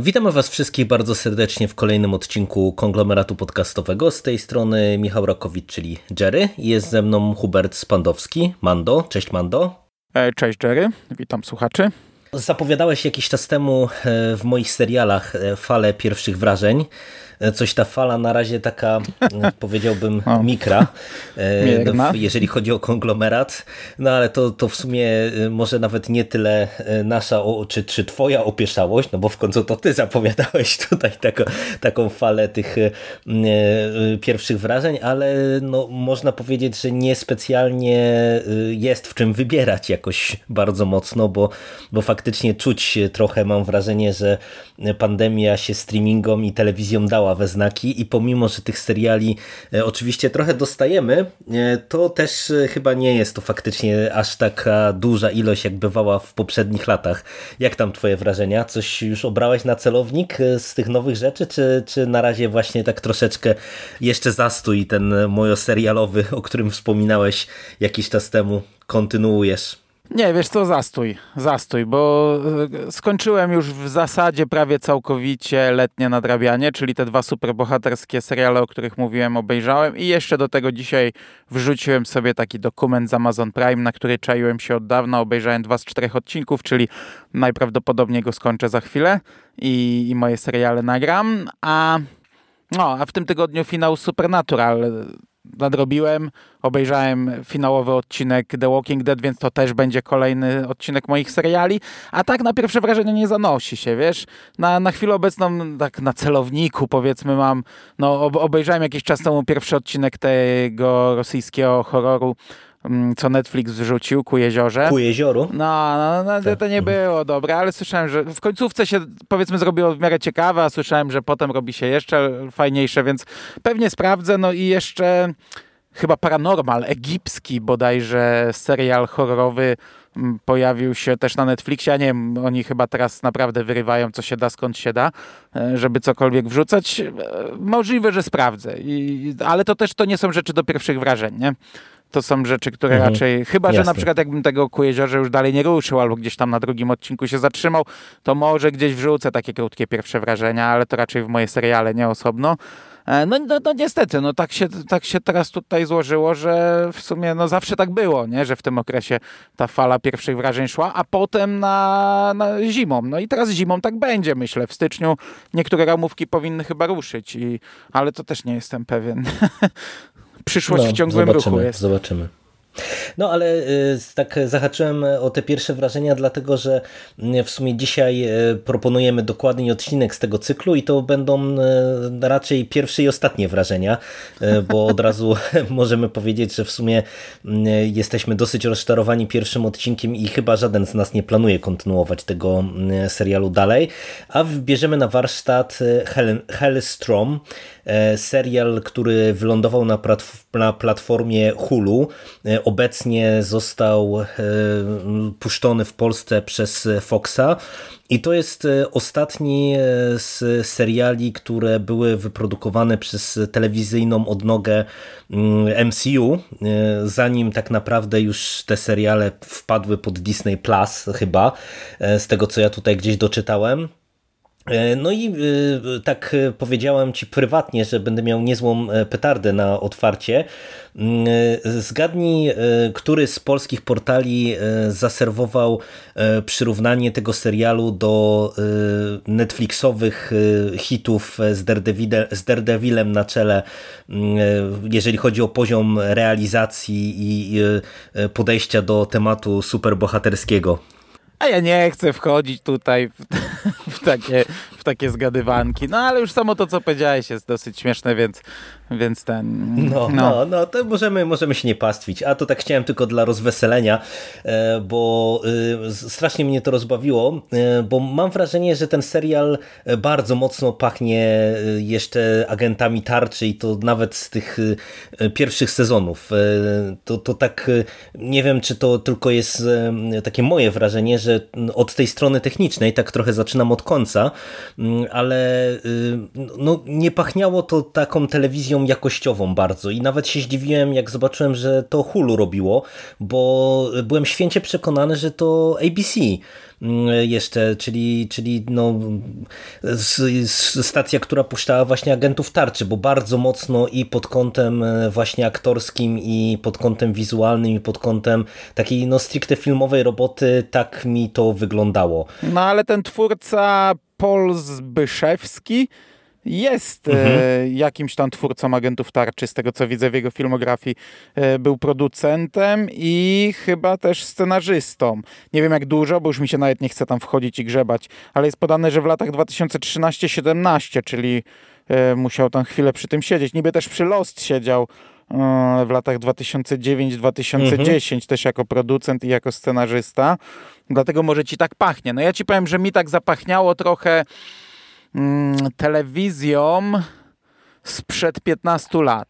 Witamy 0.00 0.32
Was 0.32 0.48
wszystkich 0.48 0.86
bardzo 0.86 1.14
serdecznie 1.14 1.68
w 1.68 1.74
kolejnym 1.74 2.14
odcinku 2.14 2.72
konglomeratu 2.72 3.36
podcastowego. 3.36 4.10
Z 4.10 4.22
tej 4.22 4.38
strony 4.38 4.98
Michał 4.98 5.26
Rakowicz, 5.26 5.66
czyli 5.66 5.98
Jerry. 6.20 6.48
Jest 6.58 6.90
ze 6.90 7.02
mną 7.02 7.34
Hubert 7.34 7.74
Spandowski, 7.74 8.54
Mando. 8.60 9.02
Cześć 9.08 9.32
Mando. 9.32 9.86
E, 10.14 10.32
cześć 10.32 10.58
Jerry, 10.62 10.88
witam 11.18 11.44
słuchaczy. 11.44 11.90
Zapowiadałeś 12.32 13.04
jakiś 13.04 13.28
czas 13.28 13.48
temu 13.48 13.84
e, 13.84 13.88
w 14.36 14.44
moich 14.44 14.72
serialach 14.72 15.34
e, 15.36 15.56
falę 15.56 15.94
pierwszych 15.94 16.38
wrażeń. 16.38 16.84
E, 17.42 17.52
coś 17.52 17.74
ta 17.74 17.84
fala 17.84 18.18
na 18.18 18.32
razie 18.32 18.60
taka, 18.60 19.00
powiedziałbym, 19.60 20.22
o. 20.26 20.42
mikra, 20.42 20.86
Mierna. 21.66 22.12
jeżeli 22.14 22.46
chodzi 22.46 22.72
o 22.72 22.78
konglomerat. 22.78 23.66
No 23.98 24.10
ale 24.10 24.28
to, 24.28 24.50
to 24.50 24.68
w 24.68 24.76
sumie 24.76 25.08
może 25.50 25.78
nawet 25.78 26.08
nie 26.08 26.24
tyle 26.24 26.68
nasza, 27.04 27.42
czy, 27.68 27.84
czy 27.84 28.04
twoja 28.04 28.44
opieszałość, 28.44 29.08
no 29.12 29.18
bo 29.18 29.28
w 29.28 29.38
końcu 29.38 29.64
to 29.64 29.76
ty 29.76 29.92
zapowiadałeś 29.92 30.78
tutaj 30.88 31.10
taką, 31.20 31.44
taką 31.80 32.08
falę 32.08 32.48
tych 32.48 32.76
pierwszych 34.20 34.60
wrażeń, 34.60 34.98
ale 35.02 35.34
no, 35.62 35.88
można 35.90 36.32
powiedzieć, 36.32 36.80
że 36.80 36.92
niespecjalnie 36.92 38.12
jest 38.70 39.06
w 39.06 39.14
czym 39.14 39.32
wybierać 39.32 39.90
jakoś 39.90 40.36
bardzo 40.48 40.86
mocno, 40.86 41.28
bo, 41.28 41.48
bo 41.92 42.02
faktycznie 42.02 42.54
czuć 42.54 42.98
trochę, 43.12 43.44
mam 43.44 43.64
wrażenie, 43.64 44.12
że 44.12 44.38
pandemia 44.98 45.56
się 45.56 45.74
streamingom 45.74 46.44
i 46.44 46.52
telewizją 46.52 47.06
dała 47.06 47.31
we 47.34 47.48
znaki 47.48 48.00
i 48.00 48.06
pomimo, 48.06 48.48
że 48.48 48.62
tych 48.62 48.78
seriali 48.78 49.36
e, 49.74 49.84
oczywiście 49.84 50.30
trochę 50.30 50.54
dostajemy, 50.54 51.26
e, 51.50 51.76
to 51.76 52.08
też 52.08 52.50
e, 52.50 52.68
chyba 52.68 52.94
nie 52.94 53.16
jest 53.16 53.34
to 53.34 53.40
faktycznie 53.40 54.14
aż 54.14 54.36
taka 54.36 54.92
duża 54.92 55.30
ilość, 55.30 55.64
jak 55.64 55.74
bywała 55.74 56.18
w 56.18 56.34
poprzednich 56.34 56.86
latach. 56.86 57.24
Jak 57.60 57.76
tam 57.76 57.92
twoje 57.92 58.16
wrażenia? 58.16 58.64
Coś 58.64 59.02
już 59.02 59.24
obrałeś 59.24 59.64
na 59.64 59.76
celownik 59.76 60.38
z 60.58 60.74
tych 60.74 60.88
nowych 60.88 61.16
rzeczy, 61.16 61.46
czy, 61.46 61.82
czy 61.86 62.06
na 62.06 62.22
razie 62.22 62.48
właśnie 62.48 62.84
tak 62.84 63.00
troszeczkę 63.00 63.54
jeszcze 64.00 64.32
zastój 64.32 64.86
ten 64.86 65.14
mojo 65.28 65.56
serialowy, 65.56 66.24
o 66.30 66.42
którym 66.42 66.70
wspominałeś 66.70 67.46
jakiś 67.80 68.08
czas 68.08 68.30
temu, 68.30 68.62
kontynuujesz? 68.86 69.81
Nie, 70.10 70.34
wiesz 70.34 70.48
co, 70.48 70.66
zastój, 70.66 71.16
zastój, 71.36 71.86
bo 71.86 72.38
e, 72.86 72.92
skończyłem 72.92 73.52
już 73.52 73.72
w 73.72 73.88
zasadzie 73.88 74.46
prawie 74.46 74.78
całkowicie 74.78 75.72
letnie 75.72 76.08
nadrabianie, 76.08 76.72
czyli 76.72 76.94
te 76.94 77.04
dwa 77.04 77.22
superbohaterskie 77.22 78.20
seriale, 78.20 78.60
o 78.62 78.66
których 78.66 78.98
mówiłem, 78.98 79.36
obejrzałem 79.36 79.96
i 79.96 80.06
jeszcze 80.06 80.38
do 80.38 80.48
tego 80.48 80.72
dzisiaj 80.72 81.12
wrzuciłem 81.50 82.06
sobie 82.06 82.34
taki 82.34 82.60
dokument 82.60 83.10
z 83.10 83.14
Amazon 83.14 83.52
Prime, 83.52 83.76
na 83.76 83.92
który 83.92 84.18
czaiłem 84.18 84.60
się 84.60 84.76
od 84.76 84.86
dawna, 84.86 85.20
obejrzałem 85.20 85.62
dwa 85.62 85.78
z 85.78 85.84
czterech 85.84 86.16
odcinków, 86.16 86.62
czyli 86.62 86.88
najprawdopodobniej 87.34 88.22
go 88.22 88.32
skończę 88.32 88.68
za 88.68 88.80
chwilę 88.80 89.20
i, 89.58 90.06
i 90.08 90.14
moje 90.14 90.36
seriale 90.36 90.82
nagram, 90.82 91.48
a 91.60 91.98
no, 92.72 92.96
a 93.00 93.06
w 93.06 93.12
tym 93.12 93.24
tygodniu 93.24 93.64
finał 93.64 93.96
Supernatural 93.96 95.06
nadrobiłem, 95.58 96.30
obejrzałem 96.62 97.30
finałowy 97.44 97.92
odcinek 97.92 98.48
The 98.60 98.70
Walking 98.70 99.02
Dead, 99.02 99.22
więc 99.22 99.38
to 99.38 99.50
też 99.50 99.72
będzie 99.72 100.02
kolejny 100.02 100.68
odcinek 100.68 101.08
moich 101.08 101.30
seriali, 101.30 101.80
a 102.12 102.24
tak 102.24 102.42
na 102.42 102.52
pierwsze 102.52 102.80
wrażenie 102.80 103.12
nie 103.12 103.28
zanosi 103.28 103.76
się, 103.76 103.96
wiesz, 103.96 104.26
na, 104.58 104.80
na 104.80 104.92
chwilę 104.92 105.14
obecną 105.14 105.78
tak 105.78 106.00
na 106.00 106.12
celowniku 106.12 106.88
powiedzmy 106.88 107.36
mam, 107.36 107.64
no 107.98 108.20
obejrzałem 108.24 108.82
jakiś 108.82 109.02
czas 109.02 109.22
temu 109.22 109.44
pierwszy 109.44 109.76
odcinek 109.76 110.18
tego 110.18 111.16
rosyjskiego 111.16 111.82
horroru 111.82 112.36
co 113.16 113.28
Netflix 113.28 113.72
wrzucił 113.72 114.24
ku 114.24 114.38
jeziorze. 114.38 114.86
Ku 114.88 114.98
jezioru? 114.98 115.48
No, 115.52 115.94
no, 115.96 116.24
no 116.24 116.42
to, 116.42 116.56
to 116.56 116.68
nie 116.68 116.82
było 116.82 117.24
dobre, 117.24 117.56
ale 117.56 117.72
słyszałem, 117.72 118.08
że 118.08 118.24
w 118.24 118.40
końcówce 118.40 118.86
się 118.86 119.00
powiedzmy 119.28 119.58
zrobiło 119.58 119.94
w 119.94 120.00
miarę 120.00 120.18
ciekawe, 120.18 120.62
a 120.62 120.70
słyszałem, 120.70 121.10
że 121.10 121.22
potem 121.22 121.50
robi 121.50 121.72
się 121.72 121.86
jeszcze 121.86 122.30
fajniejsze, 122.50 123.04
więc 123.04 123.24
pewnie 123.62 123.90
sprawdzę. 123.90 124.38
No 124.38 124.52
i 124.52 124.66
jeszcze 124.66 125.34
chyba 125.92 126.16
Paranormal, 126.16 126.84
egipski 126.86 127.60
bodajże 127.60 128.48
serial 128.52 129.06
horrorowy 129.06 129.76
mm, 130.16 130.38
pojawił 130.44 130.94
się 130.94 131.16
też 131.16 131.36
na 131.36 131.44
Netflixie. 131.44 131.90
Ja 131.90 131.96
nie 131.96 132.06
wiem, 132.06 132.38
oni 132.44 132.64
chyba 132.64 132.86
teraz 132.86 133.22
naprawdę 133.22 133.64
wyrywają 133.64 134.10
co 134.12 134.22
się 134.22 134.36
da, 134.36 134.50
skąd 134.50 134.78
się 134.78 134.92
da, 134.92 135.10
e, 135.56 135.78
żeby 135.78 136.00
cokolwiek 136.00 136.48
wrzucać. 136.48 137.00
E, 137.00 137.12
Możliwe, 137.58 138.12
że 138.12 138.22
sprawdzę, 138.22 138.78
I, 138.78 139.34
ale 139.46 139.64
to 139.64 139.74
też 139.74 139.94
to 139.94 140.04
nie 140.04 140.18
są 140.18 140.32
rzeczy 140.32 140.52
do 140.52 140.64
pierwszych 140.64 141.00
wrażeń, 141.00 141.38
nie? 141.38 141.54
To 142.12 142.22
są 142.22 142.44
rzeczy, 142.44 142.70
które 142.70 142.94
Mhm. 142.94 143.12
raczej, 143.12 143.44
chyba 143.44 143.72
że 143.72 143.76
Jasne. 143.78 143.90
na 143.90 143.94
przykład 143.94 144.18
jakbym 144.18 144.42
tego 144.42 144.70
ku 144.70 144.84
jeziorze 144.84 145.18
już 145.18 145.30
dalej 145.30 145.52
nie 145.54 145.62
ruszył, 145.62 146.00
albo 146.00 146.16
gdzieś 146.16 146.36
tam 146.36 146.50
na 146.50 146.60
drugim 146.60 146.90
odcinku 146.90 147.26
się 147.26 147.38
zatrzymał, 147.38 147.84
to 148.22 148.34
może 148.34 148.72
gdzieś 148.72 148.94
wrzucę 148.94 149.30
takie 149.30 149.52
krótkie 149.52 149.86
pierwsze 149.86 150.20
wrażenia, 150.20 150.66
ale 150.66 150.86
to 150.86 150.96
raczej 150.96 151.22
w 151.22 151.28
moje 151.28 151.48
seriale, 151.48 151.94
nie 151.94 152.08
osobno. 152.08 152.56
E, 153.06 153.26
No, 153.26 153.38
no, 153.38 153.58
no 153.64 153.72
niestety, 153.72 154.20
no 154.20 154.32
tak 154.34 154.52
się, 154.52 154.66
tak 154.88 155.04
się 155.04 155.20
teraz 155.20 155.50
tutaj 155.50 155.86
złożyło, 155.86 156.34
że 156.34 156.88
w 156.92 157.00
sumie 157.00 157.34
no 157.34 157.48
zawsze 157.48 157.76
tak 157.76 157.90
było, 157.90 158.26
nie? 158.26 158.44
że 158.44 158.56
w 158.56 158.62
tym 158.62 158.78
okresie 158.78 159.18
ta 159.56 159.66
fala 159.66 159.98
pierwszych 159.98 160.36
wrażeń 160.36 160.68
szła, 160.68 160.94
a 160.94 161.04
potem 161.04 161.60
na, 161.60 162.32
na 162.36 162.46
zimą. 162.70 163.02
No 163.04 163.18
i 163.18 163.28
teraz 163.28 163.50
zimą 163.50 163.80
tak 163.80 163.98
będzie, 163.98 164.34
myślę. 164.34 164.66
W 164.66 164.72
styczniu 164.72 165.16
niektóre 165.54 165.84
ramówki 165.84 166.26
powinny 166.26 166.64
chyba 166.64 166.86
ruszyć, 166.86 167.36
i, 167.36 167.60
ale 167.92 168.12
to 168.12 168.24
też 168.24 168.44
nie 168.44 168.54
jestem 168.54 168.84
pewien. 168.84 169.24
Przyszłość 170.44 170.84
w 170.84 170.92
ciągłym 170.92 171.26
No, 171.26 171.32
zobaczymy, 171.32 171.56
ruchu 171.56 171.66
jest. 171.66 171.80
Zobaczymy. 171.80 172.28
No 173.18 173.30
ale 173.30 173.46
y, 173.54 173.98
tak 174.14 174.38
zahaczyłem 174.46 175.04
o 175.20 175.30
te 175.30 175.42
pierwsze 175.42 175.74
wrażenia, 175.74 176.14
dlatego 176.14 176.56
że 176.56 176.80
y, 177.18 177.44
w 177.44 177.50
sumie 177.50 177.76
dzisiaj 177.76 178.24
y, 178.52 178.56
proponujemy 178.56 179.22
dokładnie 179.22 179.72
odcinek 179.72 180.14
z 180.14 180.18
tego 180.18 180.38
cyklu 180.38 180.74
i 180.74 180.82
to 180.82 181.02
będą 181.02 181.56
y, 181.58 181.58
raczej 182.20 182.64
pierwsze 182.66 183.02
i 183.02 183.08
ostatnie 183.08 183.48
wrażenia, 183.48 183.98
bo 184.68 184.86
od 184.86 185.00
razu 185.08 185.36
możemy 185.70 186.08
powiedzieć, 186.08 186.54
że 186.54 186.64
w 186.64 186.70
sumie 186.70 187.02
y, 187.44 187.50
jesteśmy 187.86 188.34
dosyć 188.34 188.64
rozczarowani 188.64 189.26
pierwszym 189.26 189.66
odcinkiem 189.66 190.16
i 190.16 190.28
chyba 190.28 190.56
żaden 190.56 190.86
z 190.86 190.94
nas 190.94 191.14
nie 191.14 191.22
planuje 191.22 191.58
kontynuować 191.58 192.24
tego 192.24 192.64
y, 193.06 193.10
serialu 193.10 193.50
dalej, 193.50 193.88
a 194.28 194.44
bierzemy 194.44 194.96
na 194.96 195.08
warsztat 195.08 195.78
Hell, 196.06 196.42
Hellstrom, 196.50 197.40
serial, 198.16 198.82
który 198.84 199.32
wylądował 199.32 199.84
na, 199.84 199.98
prat- 199.98 200.41
na 200.54 200.72
platformie 200.72 201.52
Hulu. 201.56 202.08
E, 202.46 202.64
Obecnie 202.64 203.42
został 203.42 204.20
e, 204.20 204.26
puszczony 205.40 205.84
w 205.84 205.92
Polsce 205.92 206.42
przez 206.42 206.88
Foxa 207.00 207.56
i 208.10 208.20
to 208.20 208.32
jest 208.32 208.64
e, 208.64 208.90
ostatni 208.90 209.74
z 210.16 210.66
seriali, 210.66 211.32
które 211.32 211.80
były 211.80 212.16
wyprodukowane 212.16 212.98
przez 212.98 213.40
telewizyjną 213.52 214.26
odnogę 214.28 214.84
mm, 215.30 215.88
MCU, 215.88 216.34
e, 216.34 216.38
zanim 217.08 217.52
tak 217.52 217.70
naprawdę 217.70 218.20
już 218.20 218.62
te 218.66 218.76
seriale 218.76 219.30
wpadły 219.44 219.98
pod 219.98 220.18
Disney 220.18 220.56
Plus 220.56 221.04
chyba, 221.14 221.52
z 222.00 222.26
tego 222.26 222.46
co 222.46 222.60
ja 222.60 222.70
tutaj 222.70 222.96
gdzieś 222.96 223.16
doczytałem. 223.16 223.88
E, 224.66 224.96
No 224.96 225.10
i 225.10 225.34
y, 225.96 226.00
tak 226.00 226.34
y, 226.34 226.52
powiedziałem 226.58 227.12
Ci 227.12 227.26
prywatnie, 227.26 227.84
że 227.84 228.00
będę 228.00 228.22
miał 228.22 228.40
niezłą 228.40 228.90
e, 228.90 229.06
petardę 229.06 229.52
na 229.52 229.80
otwarcie. 229.80 230.44
Mm, 230.96 231.26
Zgadnij, 231.64 232.52
który 232.94 233.26
z 233.26 233.40
polskich 233.40 233.82
portali 233.82 234.56
zaserwował 234.88 235.80
e, 236.14 236.42
przyrównanie 236.42 237.12
tego 237.12 237.32
serialu 237.32 237.92
do 237.92 238.54
Netflixowych 239.26 240.32
hitów 240.78 241.38
z, 241.52 241.58
z 242.38 242.44
Daredevilem 242.44 243.12
na 243.12 243.24
czele, 243.24 243.62
mm, 244.08 244.38
e, 244.38 244.42
jeżeli 244.90 245.18
chodzi 245.18 245.42
o 245.42 245.48
poziom 245.48 245.98
realizacji 245.98 247.14
i 247.18 247.60
podejścia 248.34 248.82
do 248.82 249.06
tematu 249.06 249.62
superbohaterskiego. 249.62 250.78
A 251.38 251.46
ja 251.48 251.60
nie 251.60 251.90
chcę 251.90 252.12
wchodzić 252.12 252.62
tutaj 252.62 253.08
w, 253.08 253.26
w, 253.92 254.00
takie, 254.00 254.44
w 254.78 254.84
takie 254.84 255.10
zgadywanki. 255.10 255.88
No 255.88 255.98
ale 255.98 256.20
już 256.20 256.32
samo 256.32 256.54
to, 256.54 256.66
co 256.66 256.80
powiedziałeś 256.80 257.30
jest 257.30 257.48
dosyć 257.48 257.80
śmieszne, 257.80 258.14
więc, 258.14 258.42
więc 258.90 259.24
ten... 259.24 259.74
No, 259.90 260.08
no, 260.08 260.30
no, 260.32 260.46
no 260.46 260.66
to 260.66 260.84
możemy, 260.84 261.24
możemy 261.24 261.54
się 261.54 261.68
nie 261.68 261.74
pastwić. 261.74 262.22
A 262.22 262.34
to 262.34 262.46
tak 262.46 262.60
chciałem 262.60 262.84
tylko 262.84 263.06
dla 263.06 263.24
rozweselenia, 263.24 264.02
e, 264.44 264.80
bo 264.80 265.42
e, 265.88 265.92
strasznie 265.92 266.44
mnie 266.44 266.60
to 266.60 266.70
rozbawiło, 266.70 267.42
e, 267.52 267.82
bo 267.82 268.00
mam 268.00 268.30
wrażenie, 268.30 268.76
że 268.76 268.88
ten 268.88 269.02
serial 269.02 269.58
bardzo 269.98 270.34
mocno 270.34 270.72
pachnie 270.72 271.54
jeszcze 271.78 272.46
agentami 272.48 273.02
tarczy 273.02 273.46
i 273.46 273.54
to 273.54 273.78
nawet 273.82 274.14
z 274.14 274.30
tych 274.30 274.58
pierwszych 275.34 275.70
sezonów. 275.70 276.30
To, 277.04 277.18
to 277.18 277.34
tak, 277.34 277.70
nie 278.14 278.42
wiem, 278.42 278.60
czy 278.60 278.76
to 278.76 278.98
tylko 278.98 279.30
jest 279.30 279.62
takie 280.24 280.42
moje 280.42 280.70
wrażenie, 280.70 281.18
że 281.18 281.40
od 281.74 281.94
tej 281.94 282.06
strony 282.06 282.40
technicznej, 282.40 282.92
tak 282.92 283.12
trochę 283.12 283.32
zaczynam 283.32 283.72
od 283.72 283.81
końca, 283.82 284.30
ale 285.10 285.68
no, 286.58 286.82
nie 286.86 287.10
pachniało 287.10 287.62
to 287.62 287.82
taką 287.82 288.26
telewizją 288.26 288.84
jakościową 288.84 289.54
bardzo. 289.54 289.90
I 289.90 290.00
nawet 290.00 290.28
się 290.28 290.40
zdziwiłem, 290.40 290.94
jak 290.94 291.10
zobaczyłem, 291.10 291.54
że 291.54 291.82
to 291.82 292.02
Hulu 292.02 292.36
robiło, 292.36 292.82
bo 293.20 293.90
byłem 294.02 294.26
święcie 294.26 294.60
przekonany, 294.60 295.16
że 295.16 295.30
to 295.30 295.76
ABC 295.86 296.20
jeszcze, 297.22 297.76
czyli, 297.76 298.28
czyli 298.28 298.64
no, 298.70 299.00
stacja, 300.82 301.20
która 301.20 301.44
puszczała 301.44 301.84
właśnie 301.84 302.12
agentów 302.12 302.50
tarczy, 302.50 302.84
bo 302.84 302.96
bardzo 302.96 303.38
mocno 303.38 303.88
i 303.88 304.06
pod 304.06 304.26
kątem 304.26 304.82
e, 304.82 305.10
właśnie 305.10 305.46
aktorskim, 305.46 306.18
i 306.18 306.58
pod 306.62 306.78
kątem 306.78 307.12
wizualnym, 307.12 307.72
i 307.72 307.80
pod 307.80 307.98
kątem 307.98 308.44
takiej 308.74 309.06
no 309.06 309.18
stricte 309.18 309.56
filmowej 309.56 310.02
roboty, 310.02 310.66
tak 310.70 311.04
mi 311.04 311.30
to 311.30 311.52
wyglądało. 311.52 312.26
No 312.42 312.60
ale 312.60 312.84
ten 312.84 313.02
twórca 313.02 313.92
Paul 314.16 314.54
Zbyszewski 314.54 315.88
jest 316.44 317.08
e, 317.08 317.12
mhm. 317.12 317.76
jakimś 317.76 318.14
tam 318.14 318.30
twórcą 318.30 318.74
agentów 318.74 319.12
tarczy, 319.12 319.46
z 319.46 319.54
tego 319.54 319.72
co 319.72 319.88
widzę 319.88 320.10
w 320.10 320.14
jego 320.14 320.30
filmografii. 320.30 320.96
E, 321.34 321.58
był 321.58 321.78
producentem 321.78 322.88
i 322.90 323.54
chyba 323.64 323.96
też 323.96 324.24
scenarzystą. 324.24 325.20
Nie 325.52 325.62
wiem 325.62 325.72
jak 325.72 325.86
dużo, 325.86 326.20
bo 326.20 326.28
już 326.28 326.38
mi 326.38 326.48
się 326.48 326.58
nawet 326.58 326.80
nie 326.80 326.88
chce 326.88 327.06
tam 327.06 327.20
wchodzić 327.20 327.58
i 327.58 327.64
grzebać, 327.64 328.08
ale 328.34 328.46
jest 328.46 328.56
podane, 328.56 328.90
że 328.90 329.02
w 329.02 329.06
latach 329.06 329.30
2013-17, 329.30 331.02
czyli 331.04 331.42
e, 331.88 332.16
musiał 332.16 332.50
tam 332.50 332.64
chwilę 332.64 332.92
przy 332.92 333.08
tym 333.08 333.22
siedzieć. 333.22 333.54
Niby 333.54 333.72
też 333.72 333.88
przy 333.88 334.04
Lost 334.04 334.42
siedział 334.42 334.88
w 335.86 335.90
latach 335.90 336.18
2009-2010 336.18 337.60
mhm. 337.60 338.20
też 338.28 338.44
jako 338.44 338.64
producent 338.64 339.24
i 339.24 339.28
jako 339.28 339.52
scenarzysta. 339.52 340.38
Dlatego 340.90 341.22
może 341.22 341.44
ci 341.44 341.56
tak 341.56 341.74
pachnie. 341.74 342.12
No 342.12 342.20
ja 342.20 342.32
ci 342.32 342.44
powiem, 342.44 342.66
że 342.66 342.78
mi 342.78 342.92
tak 342.92 343.10
zapachniało 343.10 343.74
trochę 343.74 344.24
telewizją 345.76 346.92
sprzed 347.82 348.40
15 348.40 349.02
lat. 349.02 349.28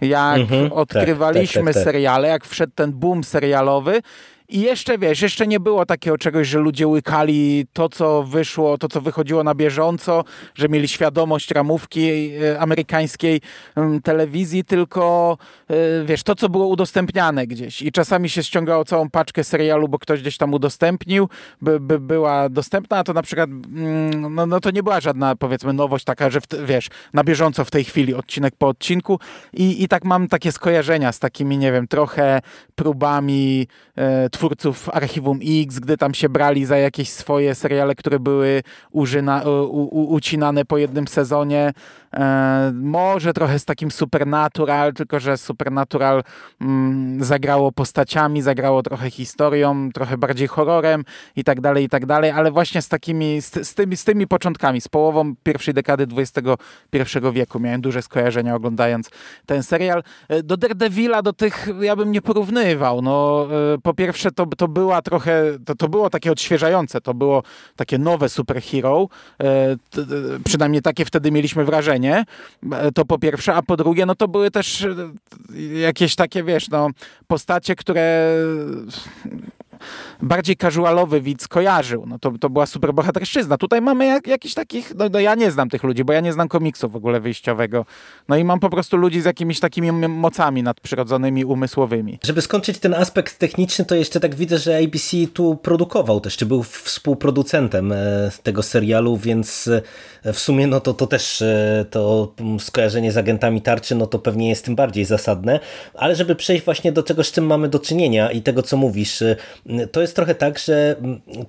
Jak 0.00 0.38
mhm, 0.38 0.72
odkrywaliśmy 0.72 1.64
tak, 1.64 1.64
tak, 1.64 1.74
tak, 1.74 1.84
seriale, 1.84 2.28
jak 2.28 2.44
wszedł 2.44 2.72
ten 2.74 2.92
boom 2.92 3.24
serialowy 3.24 4.00
i 4.50 4.60
jeszcze 4.60 4.98
wiesz, 4.98 5.22
jeszcze 5.22 5.46
nie 5.46 5.60
było 5.60 5.86
takiego 5.86 6.18
czegoś, 6.18 6.48
że 6.48 6.58
ludzie 6.58 6.86
łykali 6.86 7.66
to, 7.72 7.88
co 7.88 8.22
wyszło, 8.22 8.78
to, 8.78 8.88
co 8.88 9.00
wychodziło 9.00 9.44
na 9.44 9.54
bieżąco, 9.54 10.24
że 10.54 10.68
mieli 10.68 10.88
świadomość 10.88 11.50
ramówki 11.50 12.10
e, 12.10 12.60
amerykańskiej 12.60 13.40
mm, 13.76 14.02
telewizji, 14.02 14.64
tylko 14.64 15.38
e, 15.68 16.04
wiesz, 16.04 16.22
to, 16.22 16.34
co 16.34 16.48
było 16.48 16.66
udostępniane 16.66 17.46
gdzieś. 17.46 17.82
I 17.82 17.92
czasami 17.92 18.28
się 18.28 18.42
ściągało 18.42 18.84
całą 18.84 19.10
paczkę 19.10 19.44
serialu, 19.44 19.88
bo 19.88 19.98
ktoś 19.98 20.20
gdzieś 20.20 20.36
tam 20.36 20.54
udostępnił, 20.54 21.28
by, 21.62 21.80
by 21.80 22.00
była 22.00 22.48
dostępna, 22.48 22.98
a 22.98 23.04
to 23.04 23.12
na 23.12 23.22
przykład, 23.22 23.50
mm, 23.50 24.34
no, 24.34 24.46
no 24.46 24.60
to 24.60 24.70
nie 24.70 24.82
była 24.82 25.00
żadna, 25.00 25.36
powiedzmy, 25.36 25.72
nowość 25.72 26.04
taka, 26.04 26.30
że 26.30 26.40
w, 26.40 26.46
wiesz, 26.66 26.88
na 27.14 27.24
bieżąco 27.24 27.64
w 27.64 27.70
tej 27.70 27.84
chwili, 27.84 28.14
odcinek 28.14 28.54
po 28.58 28.68
odcinku. 28.68 29.18
I, 29.52 29.82
I 29.82 29.88
tak 29.88 30.04
mam 30.04 30.28
takie 30.28 30.52
skojarzenia 30.52 31.12
z 31.12 31.18
takimi, 31.18 31.58
nie 31.58 31.72
wiem, 31.72 31.88
trochę 31.88 32.40
próbami 32.74 33.66
e, 33.96 34.30
twórców 34.38 34.88
Archiwum 34.92 35.38
X, 35.42 35.78
gdy 35.78 35.96
tam 35.96 36.14
się 36.14 36.28
brali 36.28 36.64
za 36.64 36.76
jakieś 36.76 37.10
swoje 37.10 37.54
seriale, 37.54 37.94
które 37.94 38.18
były 38.20 38.62
użyna, 38.90 39.42
u, 39.42 39.72
u, 39.72 40.14
ucinane 40.14 40.64
po 40.64 40.78
jednym 40.78 41.08
sezonie. 41.08 41.72
E, 42.14 42.72
może 42.74 43.32
trochę 43.32 43.58
z 43.58 43.64
takim 43.64 43.90
Supernatural, 43.90 44.92
tylko 44.92 45.20
że 45.20 45.36
Supernatural 45.36 46.22
mm, 46.60 47.24
zagrało 47.24 47.72
postaciami, 47.72 48.42
zagrało 48.42 48.82
trochę 48.82 49.10
historią, 49.10 49.88
trochę 49.94 50.18
bardziej 50.18 50.48
horrorem 50.48 51.04
i 51.36 51.44
tak 51.44 51.60
dalej, 51.60 51.84
i 51.84 51.88
tak 51.88 52.06
dalej, 52.06 52.30
ale 52.30 52.50
właśnie 52.50 52.82
z 52.82 52.88
takimi, 52.88 53.42
z, 53.42 53.68
z, 53.68 53.74
tymi, 53.74 53.96
z 53.96 54.04
tymi 54.04 54.26
początkami, 54.26 54.80
z 54.80 54.88
połową 54.88 55.34
pierwszej 55.42 55.74
dekady 55.74 56.06
XXI 56.16 57.18
wieku 57.32 57.60
miałem 57.60 57.80
duże 57.80 58.02
skojarzenia 58.02 58.54
oglądając 58.54 59.10
ten 59.46 59.62
serial. 59.62 60.02
E, 60.28 60.42
do 60.42 60.56
Daredevila, 60.56 61.22
do 61.22 61.32
tych 61.32 61.68
ja 61.80 61.96
bym 61.96 62.12
nie 62.12 62.22
porównywał. 62.22 63.02
No, 63.02 63.48
e, 63.74 63.78
po 63.78 63.94
pierwsze 63.94 64.27
to, 64.32 64.46
to 64.46 64.68
była 64.68 65.02
trochę, 65.02 65.42
to, 65.64 65.74
to 65.74 65.88
było 65.88 66.10
takie 66.10 66.32
odświeżające, 66.32 67.00
to 67.00 67.14
było 67.14 67.42
takie 67.76 67.98
nowe 67.98 68.28
superhero, 68.28 69.08
przynajmniej 70.44 70.82
takie 70.82 71.04
wtedy 71.04 71.30
mieliśmy 71.30 71.64
wrażenie, 71.64 72.24
E, 72.72 72.92
to 72.92 73.04
po 73.04 73.18
pierwsze, 73.18 73.54
a 73.54 73.62
po 73.62 73.76
drugie, 73.76 74.06
no 74.06 74.14
to 74.14 74.28
były 74.28 74.50
też 74.50 74.84
e, 74.84 74.94
jakieś 75.78 76.14
takie, 76.14 76.44
wiesz, 76.44 76.68
no, 76.68 76.88
postacie, 77.26 77.76
które 77.76 78.34
bardziej 80.22 80.56
casualowy 80.56 81.20
widz 81.20 81.48
kojarzył. 81.48 82.04
No 82.06 82.18
to, 82.18 82.32
to 82.40 82.50
była 82.50 82.66
super 82.66 82.94
bohaterszczyzna. 82.94 83.56
Tutaj 83.56 83.80
mamy 83.80 84.06
jak, 84.06 84.26
jakiś 84.26 84.54
takich, 84.54 84.94
no, 84.94 85.04
no, 85.12 85.20
ja 85.20 85.34
nie 85.34 85.50
znam 85.50 85.68
tych 85.68 85.82
ludzi, 85.82 86.04
bo 86.04 86.12
ja 86.12 86.20
nie 86.20 86.32
znam 86.32 86.48
komiksu 86.48 86.88
w 86.88 86.96
ogóle 86.96 87.20
wyjściowego. 87.20 87.84
No 88.28 88.36
i 88.36 88.44
mam 88.44 88.60
po 88.60 88.70
prostu 88.70 88.96
ludzi 88.96 89.20
z 89.20 89.24
jakimiś 89.24 89.60
takimi 89.60 89.92
mocami 89.92 90.62
nadprzyrodzonymi, 90.62 91.44
umysłowymi. 91.44 92.18
Żeby 92.24 92.42
skończyć 92.42 92.78
ten 92.78 92.94
aspekt 92.94 93.38
techniczny, 93.38 93.84
to 93.84 93.94
jeszcze 93.94 94.20
tak 94.20 94.34
widzę, 94.34 94.58
że 94.58 94.78
ABC 94.78 95.16
tu 95.34 95.56
produkował 95.56 96.20
też, 96.20 96.36
czy 96.36 96.46
był 96.46 96.62
współproducentem 96.62 97.92
e, 97.92 98.30
tego 98.42 98.62
serialu, 98.62 99.16
więc 99.16 99.68
e, 100.24 100.32
w 100.32 100.38
sumie 100.38 100.66
no 100.66 100.80
to, 100.80 100.94
to 100.94 101.06
też 101.06 101.42
e, 101.42 101.86
to 101.90 102.34
skojarzenie 102.58 103.12
z 103.12 103.16
agentami 103.16 103.62
tarczy, 103.62 103.94
no 103.94 104.06
to 104.06 104.18
pewnie 104.18 104.48
jest 104.48 104.64
tym 104.64 104.76
bardziej 104.76 105.04
zasadne. 105.04 105.60
Ale 105.94 106.16
żeby 106.16 106.34
przejść 106.36 106.64
właśnie 106.64 106.92
do 106.92 107.02
czegoś, 107.02 107.28
z 107.28 107.32
czym 107.32 107.46
mamy 107.46 107.68
do 107.68 107.78
czynienia 107.78 108.30
i 108.30 108.42
tego, 108.42 108.62
co 108.62 108.76
mówisz, 108.76 109.22
to 109.92 110.00
jest 110.00 110.16
trochę 110.16 110.34
tak, 110.34 110.58
że 110.58 110.96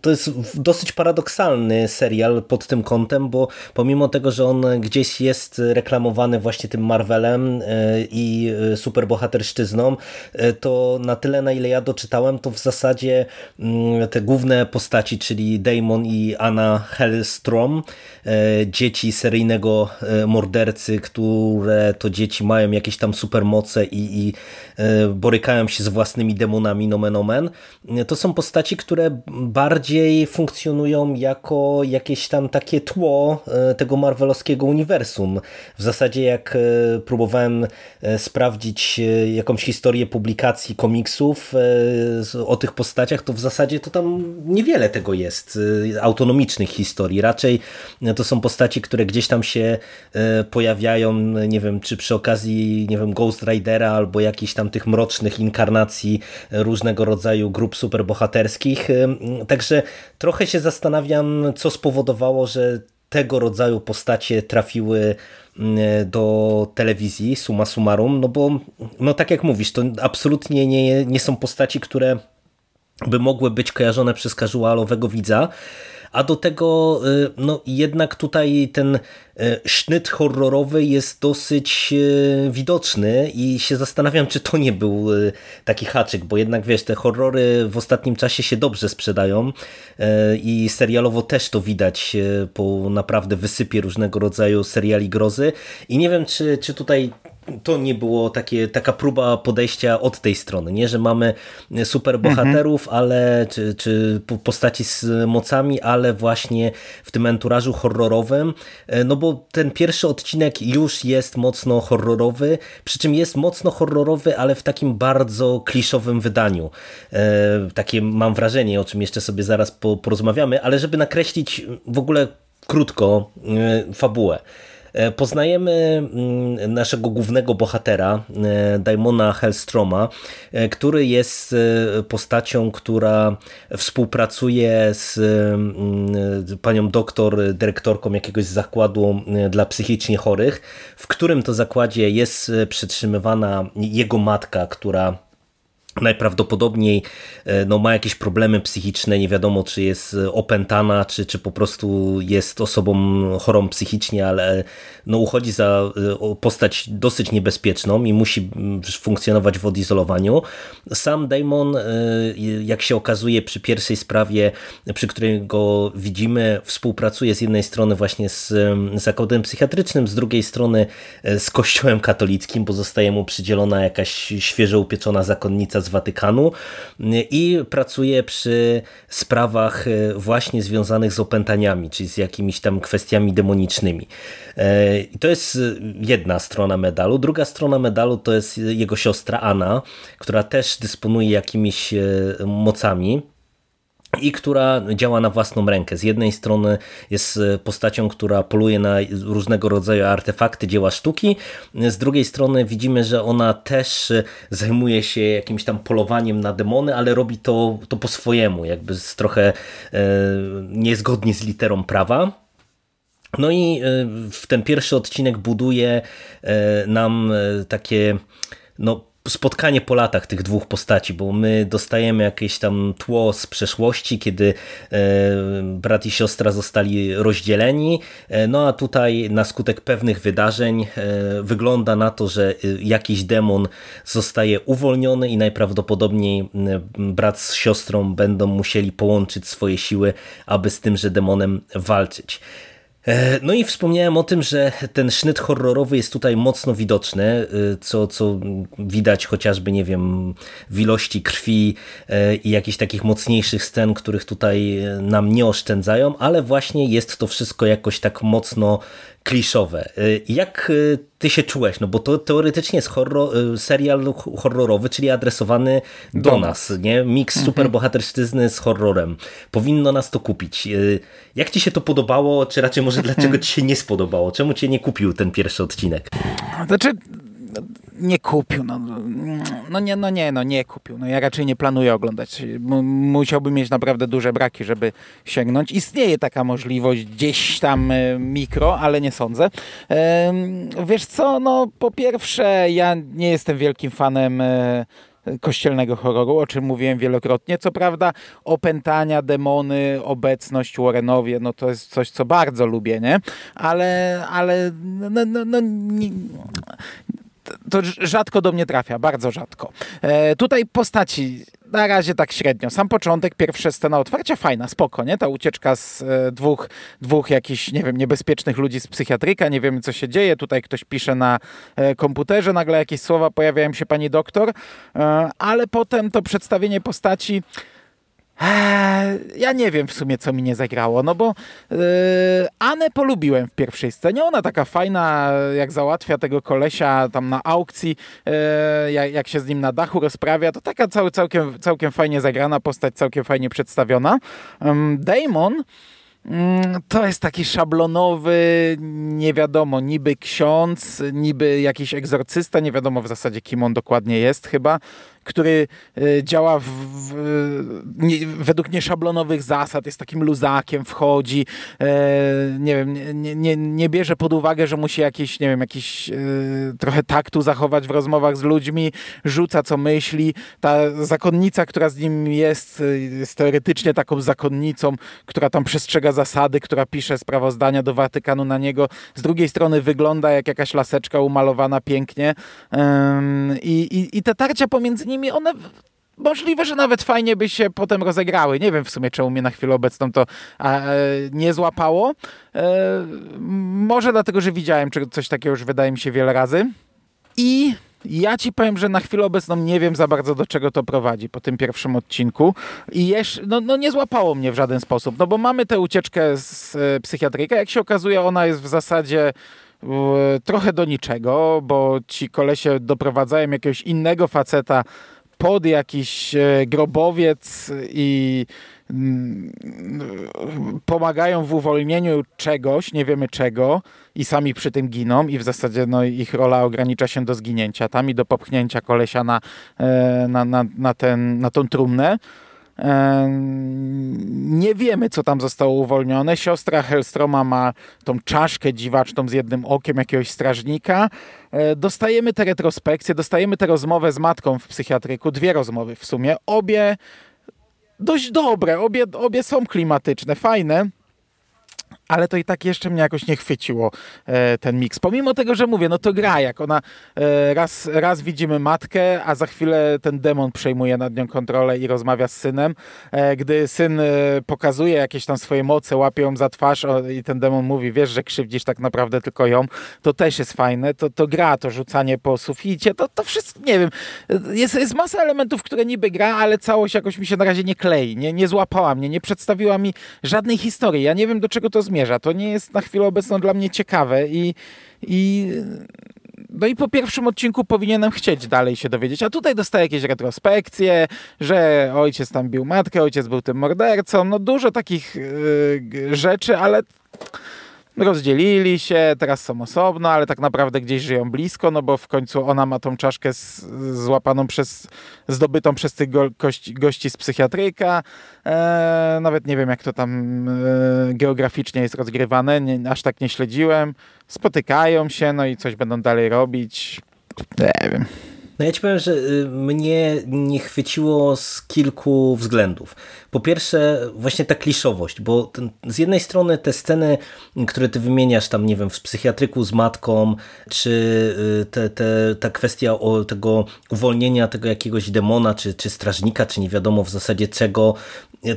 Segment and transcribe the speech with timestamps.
[0.02, 0.32] to jest
[0.62, 6.70] dosyć paradoksalny serial pod tym kątem, bo pomimo tego, że on gdzieś jest reklamowany właśnie
[6.70, 7.66] tym Marvelem e,
[8.12, 9.98] i e, superbohaterszczyzną,
[10.34, 13.26] e, to na tyle, na ile ja doczytałem, to w zasadzie
[13.60, 17.84] mm, te główne postaci, czyli Damon i Anna Hellstrom,
[18.68, 19.90] dzieci seryjnego
[20.28, 24.34] mordercy, które to dzieci mają jakieś tam supermoce i, i
[25.10, 27.50] borykają się z własnymi demonami nomen omen,
[28.10, 35.42] to są postaci, które bardziej funkcjonują jako jakieś tam takie tło e, tego marvelowskiego uniwersum.
[35.78, 37.68] W zasadzie jak e, próbowałem
[38.02, 39.02] e, sprawdzić
[39.34, 41.54] jakąś historię publikacji komiksów
[42.46, 45.60] o tych postaciach, to w zasadzie to tam niewiele tego jest,
[46.02, 47.22] autonomicznych historii.
[47.22, 47.60] Raczej
[48.16, 49.78] to są postaci, które gdzieś tam się
[50.52, 51.14] pojawiają,
[51.48, 56.20] nie wiem, czy przy okazji, nie wiem, Ghost Ridera albo jakichś tam tych mrocznych inkarnacji
[56.52, 58.88] różnego rodzaju grup superbohaterskich.
[59.48, 59.84] Także
[60.18, 65.16] trochę się zastanawiam, co spowodowało, że tego rodzaju postacie trafiły
[66.06, 68.60] do telewizji, suma summarum, no bo
[69.00, 72.20] no tak jak mówisz, to absolutnie nie, nie są postaci, które
[73.08, 75.50] by mogły być kojarzone przez casualowego widza,
[76.12, 77.02] a do tego
[77.38, 79.00] no, jednak tutaj ten
[79.66, 81.94] sznyt horrorowy jest dosyć
[82.52, 85.08] widoczny i się zastanawiam, czy to nie był
[85.66, 89.52] taki haczyk, bo jednak wiesz, te horrory w ostatnim czasie się dobrze sprzedają
[90.44, 92.18] i serialowo też to widać
[92.54, 95.54] po naprawdę wysypie różnego rodzaju seriali grozy.
[95.90, 97.12] I nie wiem, czy, czy tutaj
[97.64, 101.34] to nie było takie, taka próba podejścia od tej strony, nie, że mamy
[101.84, 102.98] super bohaterów, mhm.
[102.98, 106.72] ale czy, czy postaci z mocami, ale właśnie
[107.04, 108.54] w tym enturażu horrorowym,
[108.88, 114.38] e, no bo ten pierwszy odcinek już jest mocno horrorowy, przy czym jest mocno horrorowy,
[114.38, 116.70] ale w takim bardzo kliszowym wydaniu.
[117.14, 117.20] E,
[117.74, 122.28] takie mam wrażenie, o czym jeszcze sobie zaraz porozmawiamy, ale żeby nakreślić w ogóle
[122.68, 123.32] krótko
[123.90, 124.40] e, fabułę.
[124.94, 125.72] E, poznajemy
[126.14, 130.10] mm, naszego głównego bohatera, e, Daimona Hellstroma,
[130.52, 131.56] e, który jest
[132.08, 133.38] postacią, która
[133.78, 140.62] współpracuje z mm, panią doktor, dyrektorką jakiegoś zakładu dla psychicznie chorych,
[140.98, 145.29] w którym to zakładzie jest przytrzymywana jego matka, która
[146.02, 147.04] najprawdopodobniej
[147.46, 152.18] e, no, ma jakieś problemy psychiczne, nie wiadomo czy jest opętana, czy, czy po prostu
[152.22, 154.64] jest osobą chorą psychicznie, ale
[155.06, 155.92] no, uchodzi za
[156.22, 158.50] e, postać dosyć niebezpieczną i musi
[159.00, 160.42] funkcjonować w odizolowaniu.
[160.94, 161.84] Sam Damon, e,
[162.64, 164.52] jak się okazuje przy pierwszej sprawie,
[164.94, 168.54] przy której go widzimy, współpracuje z jednej strony właśnie z
[168.96, 170.86] zakładem psychiatrycznym, z drugiej strony
[171.38, 176.52] z kościołem katolickim, bo zostaje mu przydzielona jakaś świeżo upieczona zakonnica z Watykanu
[177.32, 184.08] i pracuje przy sprawach e, właśnie związanych z opętaniami, czyli z jakimiś tam kwestiami demonicznymi.
[184.58, 185.58] E, I to jest
[186.02, 187.18] jedna strona medalu.
[187.18, 189.82] Druga strona medalu to jest jego siostra Anna,
[190.18, 192.00] która też dysponuje jakimiś e,
[192.46, 193.22] mocami
[194.22, 195.98] i która działa na własną rękę.
[195.98, 196.78] Z jednej strony
[197.10, 201.36] jest e, postacią, która poluje na różnego rodzaju artefakty, dzieła sztuki,
[201.76, 206.96] z drugiej strony widzimy, że ona też e, zajmuje się jakimś tam polowaniem na demony,
[206.96, 209.54] ale robi to, to po swojemu, jakby z trochę e,
[210.70, 212.50] niezgodnie z literą prawa.
[213.38, 213.82] No i
[214.32, 216.02] w ten pierwszy odcinek buduje
[216.88, 217.32] nam
[217.68, 218.18] takie
[218.80, 224.20] no, spotkanie po latach tych dwóch postaci, bo my dostajemy jakieś tam tło z przeszłości,
[224.20, 224.54] kiedy
[224.92, 225.00] e,
[225.64, 230.88] brat i siostra zostali rozdzieleni, e, no a tutaj na skutek pewnych wydarzeń e,
[231.44, 233.68] wygląda na to, że jakiś demon
[234.06, 236.50] zostaje uwolniony i najprawdopodobniej
[236.98, 240.14] brat z siostrą będą musieli połączyć swoje siły,
[240.46, 242.40] aby z tymże demonem walczyć.
[243.10, 247.48] E, no i wspomniałem o tym, że ten sznyt horrorowy jest tutaj mocno widoczny, e,
[247.82, 248.40] co, co
[248.80, 250.34] widać chociażby, nie wiem,
[250.70, 251.76] w ilości krwi
[252.10, 257.28] e, i jakichś takich mocniejszych scen, których tutaj nam nie oszczędzają, ale właśnie jest to
[257.28, 258.80] wszystko jakoś tak mocno
[259.24, 259.90] kliszowe.
[259.98, 261.80] Y, jak y, ty się czułeś?
[261.80, 265.82] No bo to teoretycznie jest horror, y, serial horrorowy, czyli adresowany
[266.14, 267.04] do, do nas, nie?
[267.04, 267.46] Miks mhm.
[267.46, 269.18] superbohaterszczyzny z horrorem.
[269.52, 270.68] Powinno nas to kupić.
[271.36, 274.32] Jak ci się to podobało, czy raczej może dlaczego ci się nie spodobało?
[274.32, 276.10] Czemu cię nie kupił ten pierwszy odcinek?
[276.68, 276.92] Znaczy,
[278.00, 278.64] nie kupił.
[278.64, 278.80] No,
[279.70, 280.98] no, nie, no nie, no nie kupił.
[280.98, 282.44] No ja raczej nie planuję oglądać.
[282.60, 284.92] Musiałbym mieć naprawdę duże braki, żeby
[285.26, 285.72] sięgnąć.
[285.72, 289.50] Istnieje taka możliwość gdzieś tam e, mikro, ale nie sądzę.
[290.86, 294.86] Wiesz co, no po pierwsze ja nie jestem wielkim fanem e,
[295.42, 297.58] kościelnego horroru, o czym mówiłem wielokrotnie.
[297.58, 298.14] Co prawda
[298.44, 303.20] opętania, demony, obecność Warrenowie, no to jest coś, co bardzo lubię, nie?
[303.56, 306.10] Ale, ale no, no, no nie,
[307.70, 309.72] to rzadko do mnie trafia, bardzo rzadko.
[310.02, 312.70] E, tutaj postaci na razie tak średnio.
[312.70, 315.18] Sam początek, pierwsza scena otwarcia, fajna, spoko, nie?
[315.18, 316.70] Ta ucieczka z e, dwóch,
[317.02, 320.84] dwóch jakichś, nie wiem, niebezpiecznych ludzi z psychiatryka, nie wiemy co się dzieje, tutaj ktoś
[320.84, 321.40] pisze na
[321.76, 324.50] e, komputerze, nagle jakieś słowa pojawiają się pani doktor,
[324.96, 327.44] e, ale potem to przedstawienie postaci
[329.36, 331.34] ja nie wiem w sumie, co mi nie zagrało, no bo
[331.72, 331.78] yy,
[332.60, 334.24] Anę polubiłem w pierwszej scenie.
[334.24, 339.48] Ona taka fajna, jak załatwia tego kolesia tam na aukcji, yy, jak, jak, się z
[339.48, 344.20] nim na dachu rozprawia, to taka cał, całkiem, całkiem fajnie zagrana postać, całkiem fajnie przedstawiona.
[344.62, 345.64] Yy, Damon
[346.26, 353.08] Mm, to jest taki szablonowy, nie wiadomo, niby ksiądz, niby jakiś egzorcysta, nie wiadomo w
[353.08, 354.80] zasadzie kim on dokładnie jest chyba.
[355.24, 357.14] Który e, działa w, w,
[357.98, 361.46] nie, według nieszablonowych zasad, jest takim luzakiem, wchodzi,
[361.80, 361.88] e,
[362.60, 366.14] nie wiem, nie, nie, nie bierze pod uwagę, że musi jakiś, nie wiem, jakiś e,
[366.80, 368.92] trochę taktu zachować w rozmowach z ludźmi,
[369.26, 370.34] rzuca co myśli.
[370.60, 372.84] Ta zakonnica, która z nim jest,
[373.20, 374.96] jest teoretycznie taką zakonnicą,
[375.26, 378.90] która tam przestrzega zasady, która pisze sprawozdania do Watykanu na niego.
[379.16, 382.36] Z drugiej strony wygląda jak jakaś laseczka umalowana pięknie.
[383.62, 385.54] I, i, i te tarcia pomiędzy nimi, one
[386.18, 388.60] możliwe, że nawet fajnie by się potem rozegrały.
[388.60, 390.26] Nie wiem w sumie, czemu mnie na chwilę obecną to
[390.60, 390.86] e,
[391.32, 392.14] nie złapało.
[392.56, 393.06] E,
[393.90, 396.66] może dlatego, że widziałem coś takiego już wydaje mi się wiele razy.
[397.38, 397.76] I
[398.06, 401.30] ja ci powiem, że na chwilę obecną nie wiem za bardzo do czego to prowadzi
[401.30, 402.56] po tym pierwszym odcinku
[402.92, 406.38] i jeszcze, no, no nie złapało mnie w żaden sposób, no bo mamy tę ucieczkę
[406.38, 409.34] z e, psychiatryka, jak się okazuje ona jest w zasadzie
[410.44, 414.84] trochę do niczego, bo ci kolesie doprowadzają jakiegoś innego faceta
[415.40, 418.46] pod jakiś e, grobowiec i
[418.90, 419.52] mm,
[420.86, 423.82] pomagają w uwolnieniu czegoś, nie wiemy czego
[424.16, 427.90] i sami przy tym giną i w zasadzie no, ich rola ogranicza się do zginięcia
[427.90, 429.40] tam i do popchnięcia kolesia na,
[429.78, 432.18] e, na, na, na, ten, na tą trumnę.
[434.30, 436.38] Nie wiemy, co tam zostało uwolnione.
[436.38, 441.10] Siostra Hellstroma ma tą czaszkę dziwaczną z jednym okiem jakiegoś strażnika.
[441.52, 445.32] E, dostajemy te retrospekcje, dostajemy tę rozmowę z matką w psychiatryku.
[445.32, 446.36] Dwie rozmowy w sumie.
[446.46, 446.98] Obie
[448.00, 450.90] dość dobre, obie, obie są klimatyczne, fajne
[452.08, 453.92] ale to i tak jeszcze mnie jakoś nie chwyciło
[454.26, 455.00] e, ten miks.
[455.00, 456.82] Pomimo tego, że mówię, no to gra, jak ona
[457.16, 461.88] e, raz, raz widzimy matkę, a za chwilę ten demon przejmuje nad nią kontrolę i
[461.88, 462.76] rozmawia z synem.
[463.12, 464.02] E, gdy syn
[464.46, 468.24] pokazuje jakieś tam swoje moce, łapie ją za twarz i ten demon mówi, wiesz, że
[468.24, 469.66] krzywdzisz tak naprawdę tylko ją,
[470.02, 470.94] to też jest fajne.
[470.94, 473.90] To, to gra, to rzucanie po suficie, to, to wszystko, nie wiem,
[474.52, 477.76] jest, jest masa elementów, które niby gra, ale całość jakoś mi się na razie nie
[477.76, 479.94] klei, nie, nie złapała mnie, nie przedstawiła mi
[480.24, 481.04] żadnej historii.
[481.04, 482.20] Ja nie wiem, do czego to zmierza zmierza.
[482.20, 484.56] To nie jest na chwilę obecną dla mnie ciekawe i,
[485.02, 485.52] i
[486.50, 491.08] no i po pierwszym odcinku powinienem chcieć dalej się dowiedzieć, a tutaj dostaję jakieś retrospekcje,
[491.40, 496.82] że ojciec tam bił matkę, ojciec był tym mordercą, no dużo takich yy, rzeczy, ale
[498.00, 502.50] rozdzielili się, teraz są osobno, ale tak naprawdę gdzieś żyją blisko, no bo w końcu
[502.50, 503.66] ona ma tą czaszkę z,
[503.96, 504.88] złapaną przez,
[505.28, 508.04] zdobytą przez tych go, gości, gości z psychiatryka.
[508.46, 510.54] E, nawet nie wiem, jak to tam e,
[511.14, 513.94] geograficznie jest rozgrywane, nie, aż tak nie śledziłem.
[514.28, 517.02] Spotykają się, no i coś będą dalej robić.
[517.60, 518.06] Nie wiem.
[518.60, 522.96] No ja ci powiem, że y, mnie nie chwyciło z kilku względów.
[523.32, 527.18] Po pierwsze, właśnie ta kliszowość, bo ten, z jednej strony te sceny,
[527.68, 530.36] które ty wymieniasz tam, nie wiem, w psychiatryku z matką,
[530.70, 530.90] czy
[531.62, 536.62] y, te, te, ta kwestia o tego uwolnienia tego jakiegoś demona, czy, czy strażnika, czy
[536.62, 537.96] nie wiadomo w zasadzie czego,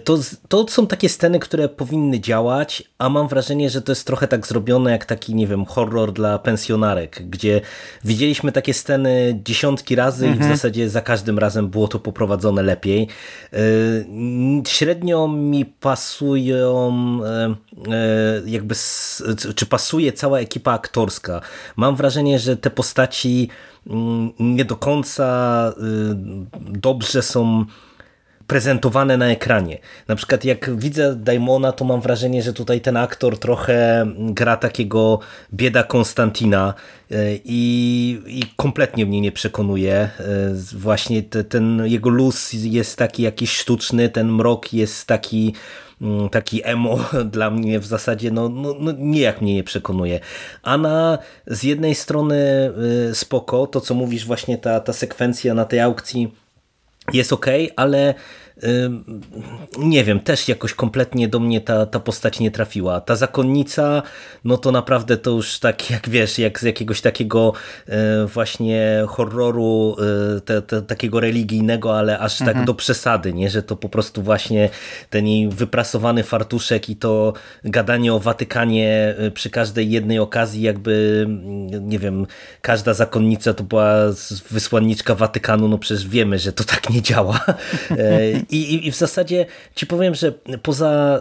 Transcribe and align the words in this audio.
to, 0.04 0.18
to 0.49 0.68
są 0.68 0.87
takie 0.87 1.09
sceny, 1.09 1.38
które 1.38 1.68
powinny 1.68 2.20
działać, 2.20 2.83
a 2.98 3.09
mam 3.09 3.29
wrażenie, 3.29 3.70
że 3.70 3.83
to 3.83 3.92
jest 3.92 4.07
trochę 4.07 4.29
tak 4.29 4.46
zrobione 4.46 4.90
jak 4.90 5.05
taki, 5.05 5.35
nie 5.35 5.46
wiem, 5.46 5.64
horror 5.64 6.12
dla 6.12 6.38
pensjonarek, 6.38 7.22
gdzie 7.31 7.61
widzieliśmy 8.05 8.53
takie 8.53 8.74
sceny 8.74 9.40
dziesiątki 9.44 9.91
razy 9.94 10.26
mhm. 10.26 10.35
i 10.35 10.38
w 10.38 10.42
mhm. 10.42 10.57
zasadzie 10.57 10.90
za 10.90 11.00
każdym 11.00 11.38
razem 11.38 11.68
było 11.68 11.88
to 11.88 11.98
poprowadzone 11.98 12.62
lepiej. 12.62 13.09
Y, 13.55 14.07
średnio 14.66 15.28
mi 15.28 15.64
pasują 15.64 16.92
e, 17.24 17.55
e, 17.92 18.42
jakby, 18.46 18.74
czy 19.57 19.66
pasuje 19.66 20.12
cała 20.12 20.38
ekipa 20.38 20.72
aktorska. 20.72 21.40
Mam 21.76 21.96
wrażenie, 21.96 22.38
że 22.38 22.57
te 22.57 22.70
postaci 22.70 23.48
mm, 23.87 24.33
nie 24.38 24.64
do 24.64 24.76
końca 24.76 25.68
y, 25.70 25.83
dobrze 26.70 27.22
są 27.22 27.64
prezentowane 28.52 29.16
na 29.16 29.30
ekranie. 29.30 29.78
Na 30.08 30.16
przykład 30.16 30.44
jak 30.44 30.76
widzę 30.76 31.16
Daimona, 31.16 31.72
to 31.72 31.84
mam 31.84 32.00
wrażenie, 32.00 32.42
że 32.42 32.52
tutaj 32.52 32.80
ten 32.80 32.96
aktor 32.96 33.38
trochę 33.38 34.06
gra 34.18 34.56
takiego 34.56 35.18
bieda 35.54 35.82
Konstantina 35.82 36.74
e, 37.10 37.14
i, 37.44 38.20
i 38.26 38.42
kompletnie 38.56 39.06
mnie 39.06 39.20
nie 39.20 39.32
przekonuje. 39.32 39.94
E, 39.94 40.10
właśnie 40.72 41.22
te, 41.22 41.44
ten 41.44 41.82
jego 41.86 42.10
luz 42.10 42.52
jest 42.52 42.96
taki 42.96 43.22
jakiś 43.22 43.56
sztuczny, 43.56 44.08
ten 44.08 44.32
mrok 44.32 44.72
jest 44.72 45.06
taki 45.06 45.54
mm, 46.02 46.28
taki 46.28 46.60
emo 46.64 46.98
dla 47.34 47.50
mnie 47.50 47.78
w 47.78 47.86
zasadzie 47.86 48.30
no, 48.30 48.48
no, 48.48 48.74
no 48.80 48.92
nijak 48.98 49.40
mnie 49.40 49.54
nie 49.54 49.64
przekonuje. 49.64 50.20
Ana 50.62 51.18
z 51.46 51.62
jednej 51.62 51.94
strony 51.94 52.36
e, 53.10 53.14
spoko, 53.14 53.66
to 53.66 53.80
co 53.80 53.94
mówisz 53.94 54.26
właśnie 54.26 54.58
ta, 54.58 54.80
ta 54.80 54.92
sekwencja 54.92 55.54
na 55.54 55.64
tej 55.64 55.80
aukcji 55.80 56.42
jest 57.12 57.32
ok, 57.32 57.46
ale 57.76 58.14
nie 59.78 60.04
wiem, 60.04 60.20
też 60.20 60.48
jakoś 60.48 60.74
kompletnie 60.74 61.28
do 61.28 61.40
mnie 61.40 61.60
ta, 61.60 61.86
ta 61.86 62.00
postać 62.00 62.40
nie 62.40 62.50
trafiła. 62.50 63.00
Ta 63.00 63.16
zakonnica, 63.16 64.02
no 64.44 64.56
to 64.56 64.72
naprawdę 64.72 65.16
to 65.16 65.30
już 65.30 65.58
tak 65.58 65.90
jak 65.90 66.08
wiesz, 66.08 66.38
jak 66.38 66.60
z 66.60 66.62
jakiegoś 66.62 67.00
takiego 67.00 67.52
e, 67.88 68.26
właśnie 68.26 69.04
horroru 69.08 69.96
e, 70.36 70.40
te, 70.40 70.62
te, 70.62 70.82
takiego 70.82 71.20
religijnego, 71.20 71.98
ale 71.98 72.18
aż 72.18 72.38
tak 72.38 72.48
mhm. 72.48 72.58
tak 72.58 72.66
do 72.66 72.74
przesady, 72.74 73.32
nie? 73.32 73.50
że 73.50 73.62
to 73.62 73.76
po 73.76 73.88
prostu 73.88 74.22
właśnie 74.22 74.68
ten 75.10 75.26
jej 75.26 75.48
wyprasowany 75.48 76.24
fartuszek 76.24 76.88
i 76.88 76.96
to 76.96 77.32
gadanie 77.64 78.14
o 78.14 78.20
Watykanie 78.20 79.14
e, 79.18 79.30
przy 79.30 79.50
każdej 79.50 79.90
jednej 79.90 80.18
okazji 80.18 80.62
jakby, 80.62 81.26
nie 81.80 81.98
wiem, 81.98 82.26
każda 82.60 82.94
zakonnica 82.94 83.54
to 83.54 83.64
była 83.64 83.94
wysłanniczka 84.50 85.14
Watykanu, 85.14 85.68
no 85.68 85.78
przecież 85.78 86.08
wiemy, 86.08 86.38
że 86.38 86.52
to 86.52 86.64
tak 86.64 86.90
nie 86.90 87.02
działa. 87.02 87.40
I, 88.50 88.74
i, 88.74 88.87
I, 88.87 88.92
w 88.92 88.96
zasadzie 88.96 89.46
ci 89.74 89.87
powiem, 89.87 90.14
że 90.14 90.33
poza 90.62 91.20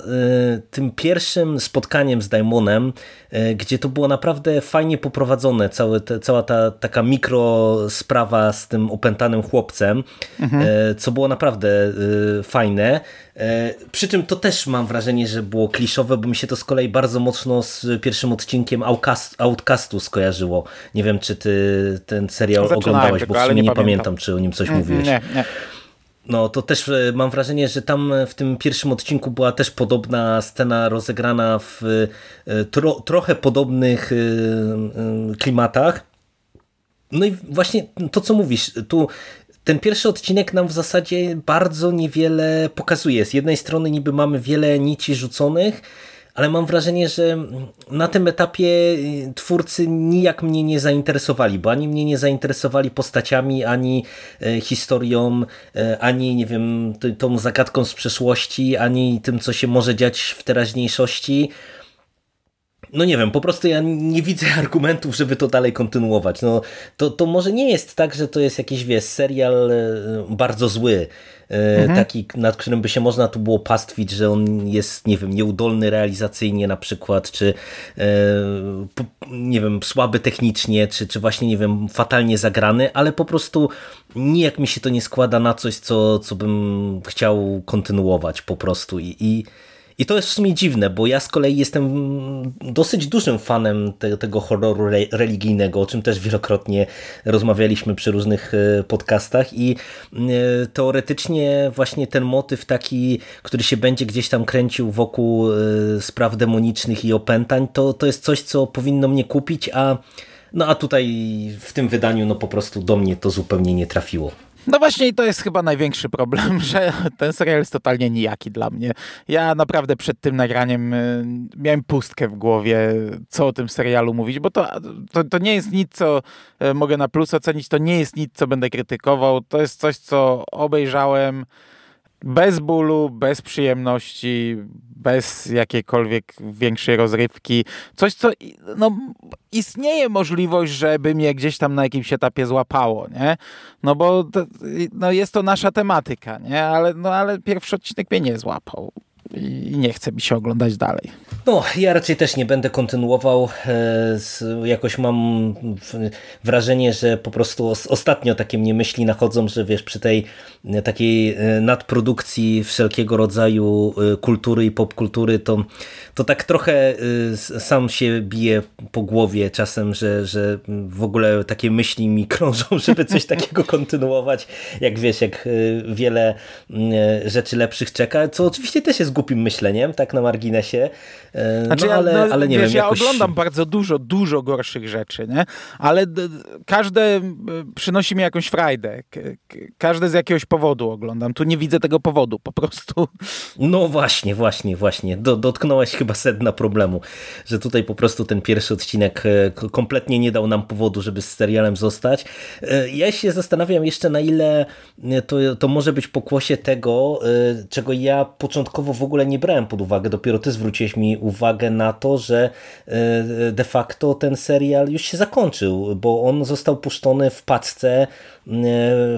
tym 0.71 0.91
pierwszym 0.91 1.59
spotkaniem 1.59 2.21
z 2.21 2.29
Daimonem, 2.29 2.93
gdzie 3.55 3.79
to 3.79 3.89
było 3.89 4.07
naprawdę 4.07 4.61
fajnie 4.61 4.97
poprowadzone, 4.97 5.69
całe 5.69 5.99
te, 5.99 6.19
cała 6.19 6.43
ta 6.43 6.71
taka 6.71 7.03
mikro 7.03 7.77
sprawa 7.89 8.53
z 8.53 8.67
tym 8.67 8.91
opętanym 8.91 9.43
chłopcem, 9.43 10.03
mhm. 10.39 10.65
co 10.97 11.11
było 11.11 11.27
naprawdę 11.27 11.69
fajne. 12.43 13.01
Przy 13.91 14.07
czym 14.07 14.23
to 14.23 14.35
też 14.35 14.67
mam 14.67 14.87
wrażenie, 14.87 15.27
że 15.27 15.43
było 15.43 15.69
kliszowe, 15.69 16.17
bo 16.17 16.27
mi 16.27 16.35
się 16.35 16.47
to 16.47 16.55
z 16.55 16.63
kolei 16.63 16.89
bardzo 16.89 17.19
mocno 17.19 17.63
z 17.63 18.01
pierwszym 18.01 18.33
odcinkiem 18.33 18.83
Outcastu 19.37 19.99
skojarzyło. 19.99 20.63
Nie 20.95 21.03
wiem, 21.03 21.19
czy 21.19 21.35
ty 21.35 21.51
ten 22.05 22.29
serial 22.29 22.63
Zaczynałem 22.63 22.79
oglądałeś, 22.79 23.21
tego, 23.21 23.33
bo 23.33 23.39
w 23.39 23.43
sumie 23.43 23.55
nie, 23.55 23.61
nie 23.61 23.75
pamiętam. 23.75 24.17
czy 24.17 24.35
o 24.35 24.39
nim 24.39 24.51
coś 24.51 24.67
mm, 24.67 24.79
mówiłeś. 24.79 25.05
Nie, 25.05 25.21
nie. 25.35 25.45
No 26.25 26.49
to 26.49 26.61
też 26.61 26.89
e, 26.89 27.11
mam 27.15 27.29
wrażenie, 27.29 27.67
że 27.67 27.81
tam 27.81 28.13
w 28.27 28.33
tym 28.33 28.57
pierwszym 28.57 28.91
odcinku 28.91 29.31
była 29.31 29.51
też 29.51 29.71
podobna 29.71 30.41
scena 30.41 30.89
rozegrana 30.89 31.59
w 31.59 31.81
e, 32.45 32.65
tro, 32.65 32.91
trochę 32.91 33.35
podobnych 33.35 34.11
e, 34.11 34.15
klimatach. 35.35 36.05
No 37.11 37.25
i 37.25 37.31
właśnie 37.31 37.85
to, 38.11 38.21
co 38.21 38.33
mówisz, 38.33 38.71
tu 38.87 39.07
ten 39.63 39.79
pierwszy 39.79 40.09
odcinek 40.09 40.53
nam 40.53 40.67
w 40.67 40.71
zasadzie 40.71 41.35
bardzo 41.45 41.91
niewiele 41.91 42.69
pokazuje. 42.75 43.25
Z 43.25 43.33
jednej 43.33 43.57
strony 43.57 43.91
niby 43.91 44.13
mamy 44.13 44.39
wiele 44.39 44.79
nici 44.79 45.15
rzuconych, 45.15 45.81
ale 46.35 46.49
mam 46.49 46.65
wrażenie, 46.65 47.09
że 47.09 47.37
na 47.91 48.07
tym 48.07 48.27
etapie 48.27 48.65
y, 48.65 49.33
twórcy 49.35 49.87
nijak 49.87 50.43
mnie 50.43 50.63
nie 50.63 50.79
zainteresowali, 50.79 51.59
bo 51.59 51.71
ani 51.71 51.87
mnie 51.87 52.05
nie 52.05 52.17
zainteresowali 52.17 52.91
postaciami, 52.91 53.63
ani 53.63 54.05
y, 54.41 54.61
historią, 54.61 55.43
y, 55.75 55.99
ani 55.99 56.35
nie 56.35 56.45
wiem, 56.45 56.93
tą 57.17 57.37
zagadką 57.37 57.85
z 57.85 57.93
przeszłości, 57.93 58.77
ani 58.77 59.21
tym, 59.23 59.39
co 59.39 59.53
się 59.53 59.67
może 59.67 59.95
dziać 59.95 60.21
w 60.21 60.43
teraźniejszości 60.43 61.49
no 62.93 63.05
nie 63.05 63.17
wiem, 63.17 63.31
po 63.31 63.41
prostu 63.41 63.67
ja 63.67 63.81
nie 63.81 64.21
widzę 64.21 64.45
argumentów, 64.59 65.15
żeby 65.15 65.35
to 65.35 65.47
dalej 65.47 65.73
kontynuować. 65.73 66.41
No, 66.41 66.61
to, 66.97 67.09
to 67.09 67.25
może 67.25 67.51
nie 67.51 67.71
jest 67.71 67.95
tak, 67.95 68.15
że 68.15 68.27
to 68.27 68.39
jest 68.39 68.57
jakiś, 68.57 68.83
wiesz, 68.83 69.03
serial 69.03 69.71
bardzo 70.29 70.69
zły, 70.69 71.07
mhm. 71.49 71.95
taki, 71.95 72.25
nad 72.35 72.55
którym 72.55 72.81
by 72.81 72.89
się 72.89 73.01
można 73.01 73.27
tu 73.27 73.39
było 73.39 73.59
pastwić, 73.59 74.11
że 74.11 74.29
on 74.29 74.67
jest, 74.67 75.07
nie 75.07 75.17
wiem, 75.17 75.33
nieudolny 75.33 75.89
realizacyjnie 75.89 76.67
na 76.67 76.77
przykład, 76.77 77.31
czy 77.31 77.53
e, 77.97 78.03
nie 79.31 79.61
wiem, 79.61 79.79
słaby 79.83 80.19
technicznie, 80.19 80.87
czy, 80.87 81.07
czy 81.07 81.19
właśnie, 81.19 81.47
nie 81.47 81.57
wiem, 81.57 81.89
fatalnie 81.89 82.37
zagrany, 82.37 82.93
ale 82.93 83.11
po 83.11 83.25
prostu 83.25 83.69
nijak 84.15 84.59
mi 84.59 84.67
się 84.67 84.81
to 84.81 84.89
nie 84.89 85.01
składa 85.01 85.39
na 85.39 85.53
coś, 85.53 85.75
co, 85.75 86.19
co 86.19 86.35
bym 86.35 87.01
chciał 87.07 87.61
kontynuować 87.65 88.41
po 88.41 88.57
prostu 88.57 88.99
i, 88.99 89.15
i 89.19 89.45
i 90.01 90.05
to 90.05 90.15
jest 90.15 90.27
w 90.27 90.31
sumie 90.31 90.53
dziwne, 90.53 90.89
bo 90.89 91.07
ja 91.07 91.19
z 91.19 91.27
kolei 91.27 91.57
jestem 91.57 92.53
dosyć 92.61 93.07
dużym 93.07 93.39
fanem 93.39 93.93
te, 93.99 94.17
tego 94.17 94.39
horroru 94.39 94.87
re, 94.87 94.97
religijnego, 95.11 95.81
o 95.81 95.85
czym 95.85 96.01
też 96.01 96.19
wielokrotnie 96.19 96.87
rozmawialiśmy 97.25 97.95
przy 97.95 98.11
różnych 98.11 98.53
e, 98.53 98.83
podcastach 98.83 99.53
i 99.53 99.75
e, 100.13 100.17
teoretycznie 100.73 101.71
właśnie 101.75 102.07
ten 102.07 102.23
motyw 102.23 102.65
taki, 102.65 103.19
który 103.43 103.63
się 103.63 103.77
będzie 103.77 104.05
gdzieś 104.05 104.29
tam 104.29 104.45
kręcił 104.45 104.91
wokół 104.91 105.51
e, 105.51 105.55
spraw 105.99 106.37
demonicznych 106.37 107.05
i 107.05 107.13
opętań, 107.13 107.67
to, 107.73 107.93
to 107.93 108.05
jest 108.05 108.23
coś, 108.23 108.41
co 108.41 108.67
powinno 108.67 109.07
mnie 109.07 109.23
kupić, 109.23 109.69
a 109.73 109.97
no 110.53 110.67
a 110.67 110.75
tutaj 110.75 111.05
w 111.59 111.73
tym 111.73 111.89
wydaniu 111.89 112.25
no 112.25 112.35
po 112.35 112.47
prostu 112.47 112.81
do 112.81 112.97
mnie 112.97 113.15
to 113.15 113.29
zupełnie 113.29 113.73
nie 113.73 113.87
trafiło. 113.87 114.31
No 114.67 114.79
właśnie 114.79 115.07
i 115.07 115.13
to 115.13 115.23
jest 115.23 115.41
chyba 115.41 115.61
największy 115.61 116.09
problem, 116.09 116.59
że 116.71 116.93
ten 117.17 117.33
serial 117.33 117.59
jest 117.59 117.73
totalnie 117.73 118.09
nijaki 118.09 118.51
dla 118.51 118.69
mnie. 118.69 118.91
Ja 119.27 119.55
naprawdę 119.55 119.95
przed 119.95 120.21
tym 120.21 120.35
nagraniem 120.35 120.93
y, 120.93 121.25
miałem 121.57 121.83
pustkę 121.83 122.27
w 122.27 122.35
głowie, 122.35 122.93
co 123.29 123.47
o 123.47 123.53
tym 123.53 123.69
serialu 123.69 124.13
mówić, 124.13 124.39
bo 124.39 124.49
to, 124.49 124.67
to, 125.11 125.23
to 125.23 125.37
nie 125.37 125.55
jest 125.55 125.71
nic, 125.71 125.91
co 125.91 126.21
y, 126.63 126.73
mogę 126.73 126.97
na 126.97 127.07
plus 127.07 127.33
ocenić, 127.33 127.67
to 127.67 127.77
nie 127.77 127.99
jest 127.99 128.15
nic, 128.15 128.33
co 128.33 128.47
będę 128.47 128.69
krytykował, 128.69 129.41
to 129.41 129.61
jest 129.61 129.79
coś, 129.79 129.97
co 129.97 130.43
obejrzałem 130.51 131.45
bez 132.23 132.59
bólu, 132.59 133.09
bez 133.09 133.41
przyjemności, 133.41 134.57
bez 134.95 135.45
jakiejkolwiek 135.45 136.33
większej 136.39 136.97
rozrywki. 136.97 137.65
Coś, 137.95 138.13
co 138.13 138.31
no, 138.77 138.97
istnieje 139.51 140.09
możliwość, 140.09 140.71
żeby 140.71 141.15
mnie 141.15 141.35
gdzieś 141.35 141.57
tam 141.57 141.75
na 141.75 141.83
jakimś 141.83 142.13
etapie 142.13 142.45
złapało, 142.45 143.07
nie? 143.07 143.37
No 143.83 143.95
bo 143.95 144.23
to, 144.23 144.45
no 144.93 145.11
jest 145.11 145.33
to 145.33 145.43
nasza 145.43 145.71
tematyka, 145.71 146.37
nie? 146.37 146.63
Ale, 146.63 146.93
no, 146.93 147.13
ale 147.15 147.39
pierwszy 147.39 147.75
odcinek 147.75 148.11
mnie 148.11 148.21
nie 148.21 148.37
złapał 148.37 148.91
i 149.33 149.77
nie 149.77 149.93
chce 149.93 150.11
mi 150.11 150.21
się 150.21 150.35
oglądać 150.35 150.77
dalej. 150.77 151.11
No, 151.45 151.63
ja 151.77 151.93
raczej 151.93 152.15
też 152.15 152.37
nie 152.37 152.45
będę 152.45 152.69
kontynuował. 152.69 153.49
E, 153.67 154.67
jakoś 154.67 154.97
mam 154.97 155.53
wrażenie, 156.43 156.93
że 156.93 157.17
po 157.17 157.31
prostu 157.31 157.73
ostatnio 157.89 158.35
takie 158.35 158.57
mnie 158.57 158.73
myśli 158.73 159.05
nachodzą, 159.05 159.47
że 159.47 159.65
wiesz, 159.65 159.83
przy 159.83 159.99
tej 159.99 160.25
e, 160.65 160.81
takiej 160.81 161.33
e, 161.33 161.61
nadprodukcji 161.61 162.63
wszelkiego 162.63 163.17
rodzaju 163.17 163.93
kultury 164.21 164.65
i 164.65 164.71
popkultury, 164.71 165.39
to, 165.39 165.65
to 166.15 166.23
tak 166.23 166.43
trochę 166.43 166.93
sam 167.59 167.89
się 167.89 168.21
bije 168.21 168.61
po 168.91 169.01
głowie 169.01 169.49
czasem, 169.49 169.93
że, 169.93 170.25
że 170.25 170.59
w 170.87 171.03
ogóle 171.03 171.43
takie 171.43 171.71
myśli 171.71 172.07
mi 172.07 172.27
krążą, 172.33 172.65
żeby 172.79 173.05
coś 173.05 173.25
takiego 173.25 173.63
kontynuować, 173.63 174.47
jak 174.81 174.99
wiesz, 174.99 175.21
jak 175.21 175.47
wiele 175.93 176.35
rzeczy 177.25 177.57
lepszych 177.57 177.93
czeka, 177.93 178.27
co 178.27 178.45
oczywiście 178.45 178.81
też 178.81 178.99
jest 178.99 179.11
głupim 179.21 179.41
myśleniem, 179.41 179.93
tak 179.93 180.13
na 180.13 180.21
marginesie, 180.21 180.89
e, 181.33 181.65
znaczy, 181.65 181.85
no, 181.85 181.93
ale, 181.93 182.13
no, 182.13 182.33
ale 182.33 182.47
nie 182.47 182.59
wiesz, 182.59 182.73
wiem. 182.73 182.83
Jakoś... 182.83 182.99
Ja 182.99 183.05
oglądam 183.05 183.33
bardzo 183.33 183.65
dużo, 183.65 183.99
dużo 183.99 184.41
gorszych 184.41 184.89
rzeczy, 184.89 185.27
nie? 185.27 185.45
ale 185.79 186.05
każde 186.65 187.21
przynosi 187.75 188.15
mi 188.15 188.21
jakąś 188.21 188.47
frajdę. 188.47 189.03
Każde 189.77 190.09
z 190.09 190.13
jakiegoś 190.13 190.45
powodu 190.45 190.89
oglądam. 190.89 191.33
Tu 191.33 191.43
nie 191.43 191.57
widzę 191.57 191.79
tego 191.79 191.99
powodu 191.99 192.39
po 192.39 192.51
prostu. 192.51 193.07
No 193.59 193.87
właśnie, 193.87 194.35
właśnie, 194.35 194.75
właśnie. 194.75 195.17
Do, 195.17 195.37
dotknąłeś 195.37 195.91
chyba 195.91 196.13
sedna 196.13 196.51
problemu, 196.51 197.01
że 197.45 197.59
tutaj 197.59 197.83
po 197.83 197.95
prostu 197.95 198.25
ten 198.25 198.41
pierwszy 198.41 198.73
odcinek 198.73 199.23
e, 199.25 199.69
kompletnie 199.71 200.19
nie 200.19 200.31
dał 200.31 200.47
nam 200.47 200.67
powodu, 200.67 201.01
żeby 201.01 201.21
z 201.21 201.33
serialem 201.33 201.75
zostać. 201.75 202.25
E, 202.61 202.89
ja 202.89 203.11
się 203.11 203.31
zastanawiam 203.31 203.85
jeszcze 203.85 204.09
na 204.09 204.19
ile 204.19 204.65
to, 205.27 205.55
to 205.59 205.67
może 205.67 205.93
być 205.93 206.07
pokłosie 206.07 206.57
tego, 206.57 207.19
czego 207.69 207.93
ja 207.93 208.25
początkowo 208.25 208.93
w 208.93 209.03
ogóle 209.03 209.10
ogóle 209.11 209.25
nie 209.25 209.39
brałem 209.39 209.67
pod 209.67 209.81
uwagę, 209.81 210.09
dopiero 210.09 210.39
ty 210.39 210.51
zwróciłeś 210.51 210.97
mi 210.97 211.17
uwagę 211.17 211.69
na 211.69 211.93
to, 211.93 212.17
że 212.17 212.49
e, 212.87 213.51
de 213.51 213.63
facto 213.63 214.13
ten 214.13 214.35
serial 214.35 214.89
już 214.89 215.01
się 215.01 215.17
zakończył, 215.17 215.95
bo 215.95 216.23
on 216.23 216.45
został 216.45 216.77
puszczony 216.77 217.29
w 217.29 217.43
paczce 217.43 217.89
e, 217.91 218.07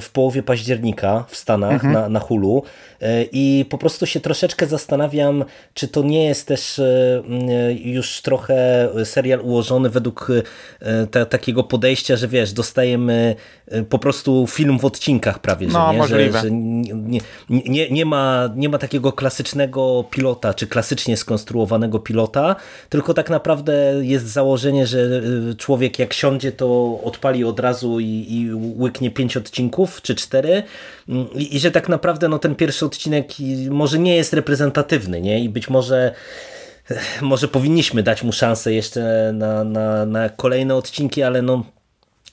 w 0.01 0.09
połowie 0.13 0.43
października 0.43 1.25
w 1.27 1.35
Stanach 1.35 1.73
mhm. 1.73 1.93
na, 1.93 2.09
na 2.09 2.19
Hulu 2.19 2.63
e, 3.01 3.23
i 3.31 3.65
po 3.69 3.77
prostu 3.77 4.05
się 4.05 4.19
troszeczkę 4.19 4.67
zastanawiam, 4.67 5.45
czy 5.73 5.87
to 5.87 6.03
nie 6.03 6.25
jest 6.25 6.47
też 6.47 6.81
już 7.83 8.21
trochę 8.21 8.89
serial 9.03 9.41
ułożony 9.41 9.89
według 9.89 10.27
te, 11.11 11.25
takiego 11.25 11.63
podejścia, 11.63 12.15
że 12.15 12.27
wiesz, 12.27 12.53
dostajemy 12.53 13.35
po 13.89 13.99
prostu 13.99 14.47
film 14.47 14.79
w 14.79 14.85
odcinkach 14.85 15.39
prawie, 15.39 15.67
że, 15.69 15.73
no, 15.73 15.93
nie? 15.93 16.07
Że, 16.07 16.31
że 16.31 16.51
nie, 16.51 17.19
nie, 17.49 17.89
nie, 17.89 18.05
ma, 18.05 18.49
nie 18.55 18.69
ma 18.69 18.77
takiego 18.77 19.11
klasycznego 19.11 20.05
pilota, 20.09 20.53
czy 20.53 20.67
klasycznie 20.67 21.17
skonstruowanego 21.17 21.99
pilota, 21.99 22.55
tylko 22.89 23.13
tak 23.13 23.29
naprawdę 23.29 23.93
jest 24.01 24.25
założenie, 24.25 24.87
że 24.87 25.21
człowiek 25.57 25.99
jak 25.99 26.13
siądzie, 26.13 26.51
to 26.51 26.99
odpali 27.03 27.43
od 27.43 27.59
razu 27.59 27.99
i, 27.99 28.25
i 28.29 28.53
łyknie 28.53 29.11
pięć 29.13 29.37
odcinków, 29.37 30.01
czy 30.01 30.15
cztery 30.15 30.63
mm, 31.09 31.27
i, 31.33 31.55
i 31.55 31.59
że 31.59 31.71
tak 31.71 31.89
naprawdę 31.89 32.29
no, 32.29 32.39
ten 32.39 32.55
pierwszy 32.55 32.85
odcinek 32.85 33.27
może 33.69 33.99
nie 33.99 34.15
jest 34.15 34.33
reprezentatywny, 34.33 35.21
nie? 35.21 35.39
I 35.39 35.49
być 35.49 35.69
może 35.69 36.13
może 37.21 37.47
powinniśmy 37.47 38.03
dać 38.03 38.23
mu 38.23 38.31
szansę 38.31 38.73
jeszcze 38.73 39.31
na, 39.33 39.63
na, 39.63 40.05
na 40.05 40.29
kolejne 40.29 40.75
odcinki, 40.75 41.23
ale 41.23 41.41
no 41.41 41.63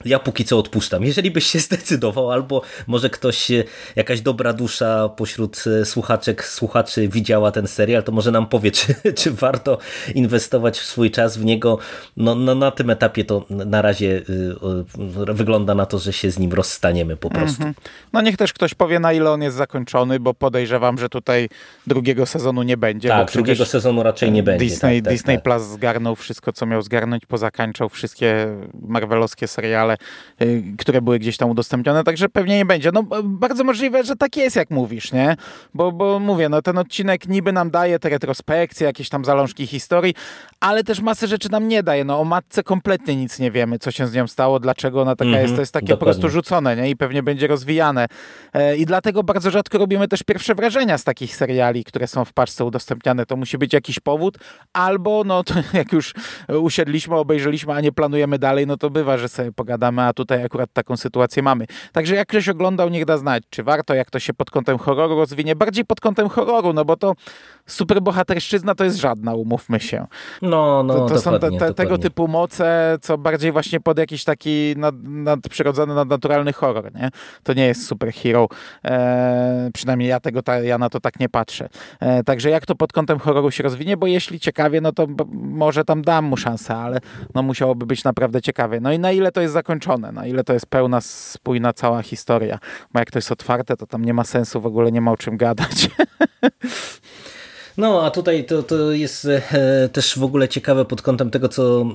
ja 0.05 0.19
póki 0.19 0.45
co 0.45 0.59
odpuszczam. 0.59 1.05
Jeżeli 1.05 1.31
byś 1.31 1.47
się 1.47 1.59
zdecydował, 1.69 2.31
albo 2.31 2.63
może 2.87 3.11
ktoś, 3.11 3.51
e, 3.51 3.65
jakaś 3.97 4.21
dobra 4.21 4.53
dusza 4.53 5.09
pośród 5.09 5.65
e, 5.81 5.85
słuchaczek, 5.85 6.45
słuchaczy 6.45 7.09
widziała 7.09 7.53
ten 7.53 7.67
serial, 7.67 8.03
to 8.03 8.13
może 8.13 8.31
nam 8.31 8.47
powie, 8.47 8.71
czy, 8.79 8.95
czy 9.15 9.31
warto 9.31 9.79
inwestować 10.15 10.79
w 10.79 10.85
swój 10.85 11.11
czas 11.11 11.37
w 11.37 11.45
niego. 11.45 11.79
No, 12.17 12.35
no 12.35 12.55
na 12.55 12.71
tym 12.71 12.91
etapie 12.91 13.25
to 13.25 13.45
na 13.49 13.83
razie 13.83 14.07
y, 14.09 15.35
wygląda 15.35 15.75
na 15.75 15.87
to, 15.87 15.99
że 15.99 16.13
się 16.13 16.31
z 16.31 16.39
nim 16.39 16.53
rozstaniemy 16.53 17.17
po 17.17 17.31
prostu. 17.31 17.63
Mm 17.63 17.75
-hmm. 17.75 17.77
No 18.13 18.21
niech 18.21 18.37
też 18.37 18.53
ktoś 18.53 18.75
powie, 18.75 19.01
na 19.01 19.13
ile 19.13 19.31
on 19.31 19.43
jest 19.43 19.57
zakończony, 19.57 20.21
bo 20.21 20.35
podejrzewam, 20.35 20.99
że 20.99 21.09
tutaj 21.09 21.49
drugiego 21.87 22.27
sezonu 22.27 22.63
nie 22.63 22.77
będzie. 22.77 23.09
Tak, 23.09 23.33
drugiego 23.33 23.67
sezonu 23.67 24.03
raczej 24.03 24.33
nie 24.33 24.43
będzie. 24.43 24.65
Disney, 24.65 25.03
tak, 25.03 25.05
tak, 25.05 25.13
Disney 25.13 25.37
tak. 25.37 25.45
Plus 25.45 25.63
zgarnął 25.63 26.17
wszystko, 26.17 26.53
co 26.53 26.67
miał 26.67 26.83
zgarnąć, 26.83 27.27
pozakańczał 27.27 27.89
wszystkie 27.89 28.47
marvelowskie 28.83 29.49
seriale 29.49 29.90
seriale, 29.99 30.71
y, 30.73 30.77
które 30.79 31.03
były 31.03 31.19
gdzieś 31.19 31.37
tam 31.37 31.51
udostępnione, 31.51 32.05
także 32.05 32.29
pewnie 32.29 32.57
nie 32.57 32.65
będzie. 32.65 32.91
No 32.93 33.03
bardzo 33.25 33.65
możliwe, 33.65 34.05
że 34.05 34.17
tak 34.17 34.37
jest, 34.37 34.57
jak 34.57 34.71
mówisz, 34.71 35.13
nie? 35.13 35.37
Bo, 35.75 35.93
bo 35.93 36.19
mówię, 36.19 36.49
no 36.49 36.63
ten 36.63 36.79
odcinek 36.79 37.29
niby 37.29 37.53
nam 37.53 37.71
daje 37.71 37.99
te 37.99 38.09
retrospekcje, 38.09 38.87
jakieś 38.87 39.09
tam 39.09 39.25
zalążki 39.25 39.67
historii, 39.67 40.15
ale 40.61 40.85
też 40.85 41.01
masę 41.01 41.27
rzeczy 41.27 41.51
nam 41.51 41.69
nie 41.69 41.83
daje. 41.83 42.05
No 42.05 42.21
o 42.21 42.25
matce 42.25 42.63
kompletnie 42.63 43.17
nic 43.17 43.39
nie 43.39 43.51
wiemy, 43.51 43.79
co 43.79 43.91
się 43.91 44.07
z 44.07 44.15
nią 44.15 44.27
stało, 44.29 44.61
dlaczego 44.61 45.03
ona 45.03 45.17
taka 45.17 45.29
Mhm, 45.31 45.43
jest. 45.43 45.55
To 45.55 45.61
jest 45.63 45.73
takie 45.73 45.87
po 45.87 45.93
dokładnie. 45.93 46.21
prostu 46.21 46.29
rzucone, 46.35 46.77
nie? 46.77 46.91
I 46.91 46.97
pewnie 46.97 47.23
będzie 47.23 47.47
rozwijane. 47.47 48.07
E, 48.55 48.77
I 48.77 48.87
dlatego 48.87 49.23
bardzo 49.23 49.51
rzadko 49.51 49.79
robimy 49.79 50.09
też 50.09 50.23
pierwsze 50.23 50.55
wrażenia 50.55 50.99
z 50.99 51.05
takich 51.05 51.37
seriali, 51.37 51.85
które 51.85 52.07
są 52.07 52.25
w 52.25 52.33
paczce 52.33 52.65
udostępniane. 52.65 53.27
To 53.27 53.37
musi 53.37 53.59
być 53.59 53.73
jakiś 53.73 54.01
powód, 54.01 54.39
albo 54.73 55.25
no 55.25 55.45
to 55.45 55.55
jak 55.73 55.93
już 55.93 56.15
usiedliśmy, 56.61 57.17
obejrzeliśmy, 57.17 57.73
a 57.73 57.81
nie 57.81 57.93
planujemy 57.93 58.39
dalej, 58.39 58.67
no 58.67 58.77
to 58.77 58.91
bywa, 58.91 59.19
że 59.19 59.29
sobie 59.29 59.53
pogadamy, 59.53 59.80
a 59.83 60.13
tutaj 60.13 60.45
akurat 60.45 60.73
taką 60.73 60.97
sytuację 60.97 61.43
mamy. 61.43 61.67
Także 61.93 62.15
jak 62.15 62.29
ktoś 62.29 62.49
oglądał, 62.49 62.89
niech 62.89 63.05
da 63.05 63.19
znać, 63.19 63.43
czy 63.51 63.63
warto, 63.63 63.95
jak 63.95 64.11
to 64.11 64.19
się 64.19 64.35
pod 64.35 64.51
kątem 64.51 64.79
horroru 64.79 65.17
rozwinie. 65.17 65.57
Bardziej 65.57 65.85
pod 65.85 66.01
kątem 66.01 66.29
horroru, 66.29 66.73
no 66.73 66.85
bo 66.85 66.97
to 66.97 67.15
superbohaterszczyzna 67.71 68.75
to 68.75 68.85
jest 68.85 68.97
żadna, 68.97 69.35
umówmy 69.35 69.81
się. 69.81 70.07
No, 70.43 70.83
no, 70.83 70.95
To, 70.95 71.07
to 71.07 71.21
są 71.21 71.39
te, 71.39 71.51
te, 71.51 71.75
tego 71.75 71.99
typu 71.99 72.29
moce, 72.29 72.99
co 73.01 73.19
bardziej 73.19 73.53
właśnie 73.53 73.81
pod 73.81 73.99
jakiś 73.99 74.25
taki 74.25 74.75
nad, 74.77 74.95
nadprzyrodzony, 75.03 75.95
nadnaturalny 75.95 76.53
horror, 76.53 76.95
nie? 76.95 77.11
To 77.43 77.53
nie 77.53 77.67
jest 77.67 77.87
superhero. 77.87 78.49
E, 78.85 79.71
przynajmniej 79.75 80.09
ja 80.09 80.21
tego, 80.21 80.43
ta, 80.43 80.59
ja 80.61 80.79
na 80.79 80.89
to 80.89 81.01
tak 81.01 81.21
nie 81.21 81.29
patrzę. 81.29 81.69
E, 82.01 82.25
także 82.25 82.51
jak 82.51 82.67
to 82.67 82.75
pod 82.75 82.93
kątem 82.93 83.19
horroru 83.19 83.51
się 83.51 83.63
rozwinie, 83.63 83.97
bo 83.97 84.07
jeśli 84.07 84.41
ciekawie, 84.41 84.81
no 84.81 84.93
to 84.93 85.07
może 85.33 85.85
tam 85.85 86.03
dam 86.03 86.25
mu 86.25 86.37
szansę, 86.37 86.77
ale 86.77 87.01
no 87.35 87.43
musiałoby 87.43 87.87
być 87.87 88.05
naprawdę 88.05 88.43
ciekawie. 88.43 88.81
No 88.81 88.93
i 88.93 88.99
na 88.99 89.13
ile 89.13 89.33
to 89.33 89.41
jest 89.41 89.55
zakończone, 89.55 90.13
na 90.13 90.27
ile 90.27 90.45
to 90.45 90.53
jest 90.53 90.67
pełna, 90.67 91.01
spójna 91.01 91.73
cała 91.73 92.03
historia. 92.03 92.59
Bo 92.93 92.99
jak 92.99 93.11
to 93.11 93.19
jest 93.19 93.33
otwarte, 93.33 93.77
to 93.77 93.87
tam 93.87 94.05
nie 94.05 94.15
ma 94.15 94.25
sensu, 94.25 94.61
w 94.61 94.67
ogóle 94.67 94.93
nie 94.93 95.01
ma 95.01 95.13
o 95.13 95.17
czym 95.17 95.37
gadać. 95.37 95.89
No, 97.77 98.03
a 98.07 98.11
tutaj 98.11 98.45
to, 98.45 98.63
to 98.63 98.93
jest 98.93 99.25
e, 99.53 99.89
też 99.93 100.19
w 100.19 100.23
ogóle 100.25 100.49
ciekawe 100.49 100.85
pod 100.85 101.03
kątem 101.03 101.31
tego, 101.31 101.49
co 101.49 101.87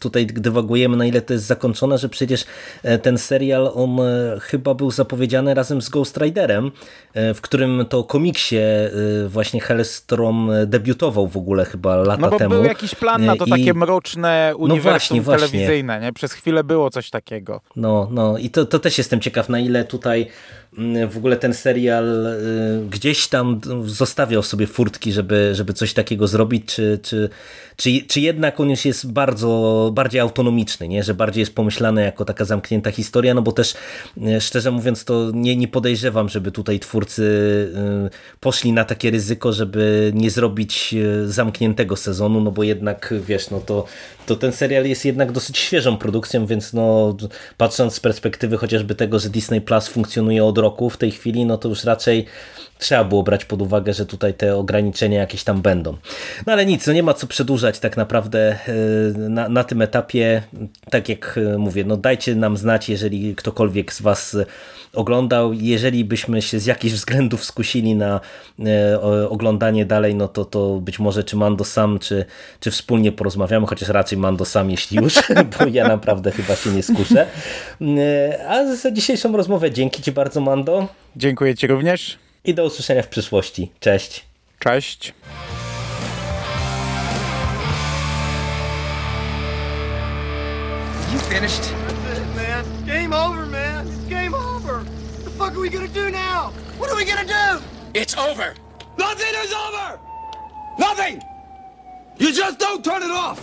tutaj 0.00 0.26
dywagujemy, 0.26 0.96
na 0.96 1.06
ile 1.06 1.20
to 1.22 1.32
jest 1.32 1.44
zakończone, 1.46 1.98
że 1.98 2.08
przecież 2.08 2.44
e, 2.82 2.98
ten 2.98 3.18
serial, 3.18 3.70
on 3.74 4.00
e, 4.00 4.36
chyba 4.40 4.74
był 4.74 4.90
zapowiedziany 4.90 5.54
razem 5.54 5.82
z 5.82 5.88
Ghost 5.88 6.16
Riderem, 6.16 6.70
w 7.34 7.38
którym 7.40 7.84
to 7.88 8.04
komiksie 8.04 8.56
właśnie 9.28 9.60
Hellstrom 9.60 10.50
debiutował 10.66 11.28
w 11.28 11.36
ogóle 11.36 11.64
chyba 11.64 11.96
lata 11.96 12.20
No 12.22 12.30
bo 12.30 12.38
temu. 12.38 12.54
był 12.54 12.64
jakiś 12.64 12.94
plan 12.94 13.24
na 13.24 13.36
to 13.36 13.44
I- 13.44 13.50
takie 13.50 13.74
mroczne 13.74 14.52
uniwersum 14.56 14.90
właśnie, 14.90 15.20
właśnie. 15.22 15.48
telewizyjne, 15.48 16.00
nie? 16.00 16.12
Przez 16.12 16.32
chwilę 16.32 16.64
było 16.64 16.90
coś 16.90 17.10
takiego. 17.10 17.60
No, 17.76 18.08
no 18.10 18.38
i 18.38 18.50
to, 18.50 18.64
to 18.66 18.78
też 18.78 18.98
jestem 18.98 19.20
ciekaw, 19.20 19.48
na 19.48 19.58
ile 19.60 19.84
tutaj 19.84 20.26
w 21.08 21.16
ogóle 21.16 21.36
ten 21.36 21.54
serial 21.54 22.26
y, 22.26 22.86
gdzieś 22.90 23.28
tam 23.28 23.60
zostawiał 23.84 24.42
sobie 24.42 24.66
furtki, 24.66 25.12
żeby, 25.12 25.50
żeby 25.54 25.72
coś 25.72 25.94
takiego 25.94 26.28
zrobić, 26.28 26.64
czy, 26.66 26.98
czy, 27.02 27.28
czy, 27.76 27.90
czy 28.08 28.20
jednak 28.20 28.60
on 28.60 28.70
już 28.70 28.84
jest 28.84 29.12
bardzo 29.12 29.90
bardziej 29.94 30.20
autonomiczny, 30.20 30.88
nie? 30.88 31.02
że 31.02 31.14
bardziej 31.14 31.40
jest 31.40 31.54
pomyślany 31.54 32.02
jako 32.02 32.24
taka 32.24 32.44
zamknięta 32.44 32.90
historia, 32.90 33.34
no 33.34 33.42
bo 33.42 33.52
też 33.52 33.74
y, 34.18 34.40
szczerze 34.40 34.70
mówiąc 34.70 35.04
to 35.04 35.30
nie, 35.34 35.56
nie 35.56 35.68
podejrzewam, 35.68 36.28
żeby 36.28 36.52
tutaj 36.52 36.80
twórcy 36.80 37.22
y, 38.06 38.38
poszli 38.40 38.72
na 38.72 38.84
takie 38.84 39.10
ryzyko, 39.10 39.52
żeby 39.52 40.12
nie 40.14 40.30
zrobić 40.30 40.94
zamkniętego 41.26 41.96
sezonu, 41.96 42.40
no 42.40 42.50
bo 42.50 42.62
jednak 42.62 43.14
wiesz, 43.26 43.50
no 43.50 43.60
to, 43.60 43.84
to 44.26 44.36
ten 44.36 44.52
serial 44.52 44.86
jest 44.86 45.04
jednak 45.04 45.32
dosyć 45.32 45.58
świeżą 45.58 45.96
produkcją, 45.96 46.46
więc 46.46 46.72
no 46.72 47.16
patrząc 47.56 47.94
z 47.94 48.00
perspektywy 48.00 48.56
chociażby 48.56 48.94
tego, 48.94 49.18
że 49.18 49.30
Disney 49.30 49.60
Plus 49.60 49.88
funkcjonuje 49.88 50.44
od 50.44 50.63
roku 50.64 50.90
w 50.90 50.96
tej 50.96 51.10
chwili, 51.10 51.44
no 51.46 51.58
to 51.58 51.68
już 51.68 51.84
raczej 51.84 52.26
trzeba 52.78 53.04
było 53.04 53.22
brać 53.22 53.44
pod 53.44 53.62
uwagę, 53.62 53.92
że 53.92 54.06
tutaj 54.06 54.34
te 54.34 54.56
ograniczenia 54.56 55.20
jakieś 55.20 55.44
tam 55.44 55.62
będą. 55.62 55.96
No 56.46 56.52
ale 56.52 56.66
nic, 56.66 56.86
no 56.86 56.92
nie 56.92 57.02
ma 57.02 57.14
co 57.14 57.26
przedłużać 57.26 57.78
tak 57.78 57.96
naprawdę 57.96 58.58
yy, 59.16 59.28
na, 59.28 59.48
na 59.48 59.64
tym 59.64 59.82
etapie. 59.82 60.42
Tak 60.90 61.08
jak 61.08 61.34
yy, 61.36 61.58
mówię, 61.58 61.84
no 61.84 61.96
dajcie 61.96 62.34
nam 62.34 62.56
znać, 62.56 62.88
jeżeli 62.88 63.34
ktokolwiek 63.34 63.92
z 63.92 64.02
Was 64.02 64.32
yy, 64.32 64.46
oglądał. 64.94 65.52
Jeżeli 65.52 66.04
byśmy 66.04 66.42
się 66.42 66.58
z 66.58 66.66
jakichś 66.66 66.94
względów 66.94 67.44
skusili 67.44 67.94
na 67.94 68.20
e, 68.66 69.00
oglądanie 69.28 69.86
dalej, 69.86 70.14
no 70.14 70.28
to, 70.28 70.44
to 70.44 70.80
być 70.80 70.98
może 70.98 71.24
czy 71.24 71.36
Mando 71.36 71.64
sam, 71.64 71.98
czy, 71.98 72.24
czy 72.60 72.70
wspólnie 72.70 73.12
porozmawiamy, 73.12 73.66
chociaż 73.66 73.88
raczej 73.88 74.18
Mando 74.18 74.44
sam, 74.44 74.70
jeśli 74.70 74.98
już, 74.98 75.14
bo 75.58 75.66
ja 75.66 75.88
naprawdę 75.88 76.30
chyba 76.30 76.56
się 76.56 76.70
nie 76.70 76.82
skuszę. 76.82 77.26
E, 77.80 78.48
A 78.48 78.76
za 78.76 78.90
dzisiejszą 78.90 79.36
rozmowę 79.36 79.70
dzięki 79.70 80.02
Ci 80.02 80.12
bardzo, 80.12 80.40
Mando, 80.40 80.88
Dziękuję 81.16 81.54
Ci 81.54 81.66
również. 81.66 82.23
I 82.44 82.54
do 82.54 82.64
usłyszenia 82.64 83.02
w 83.02 83.08
przyszłości. 83.08 83.70
Cześć. 83.80 84.24
Cześć. 84.58 85.14
You 91.12 91.18
finished? 91.18 91.62
That's 91.62 92.18
it, 92.18 92.36
man. 92.36 92.64
Game 92.86 93.12
over, 93.12 93.46
man. 93.46 93.86
It's 93.86 94.08
game 94.08 94.34
over. 94.34 94.74
What 94.74 95.24
the 95.24 95.30
fuck 95.30 95.52
are 95.52 95.60
we 95.60 95.70
gonna 95.70 95.88
do 95.88 96.10
now? 96.10 96.52
What 96.78 96.90
are 96.90 96.96
we 96.96 97.04
gonna 97.04 97.24
do? 97.24 97.62
It's 97.94 98.18
over. 98.18 98.54
Nothing 98.98 99.34
is 99.44 99.52
over! 99.52 99.98
Nothing! 100.78 101.20
You 102.18 102.32
just 102.32 102.58
don't 102.58 102.84
turn 102.84 103.02
it 103.02 103.10
off! 103.10 103.40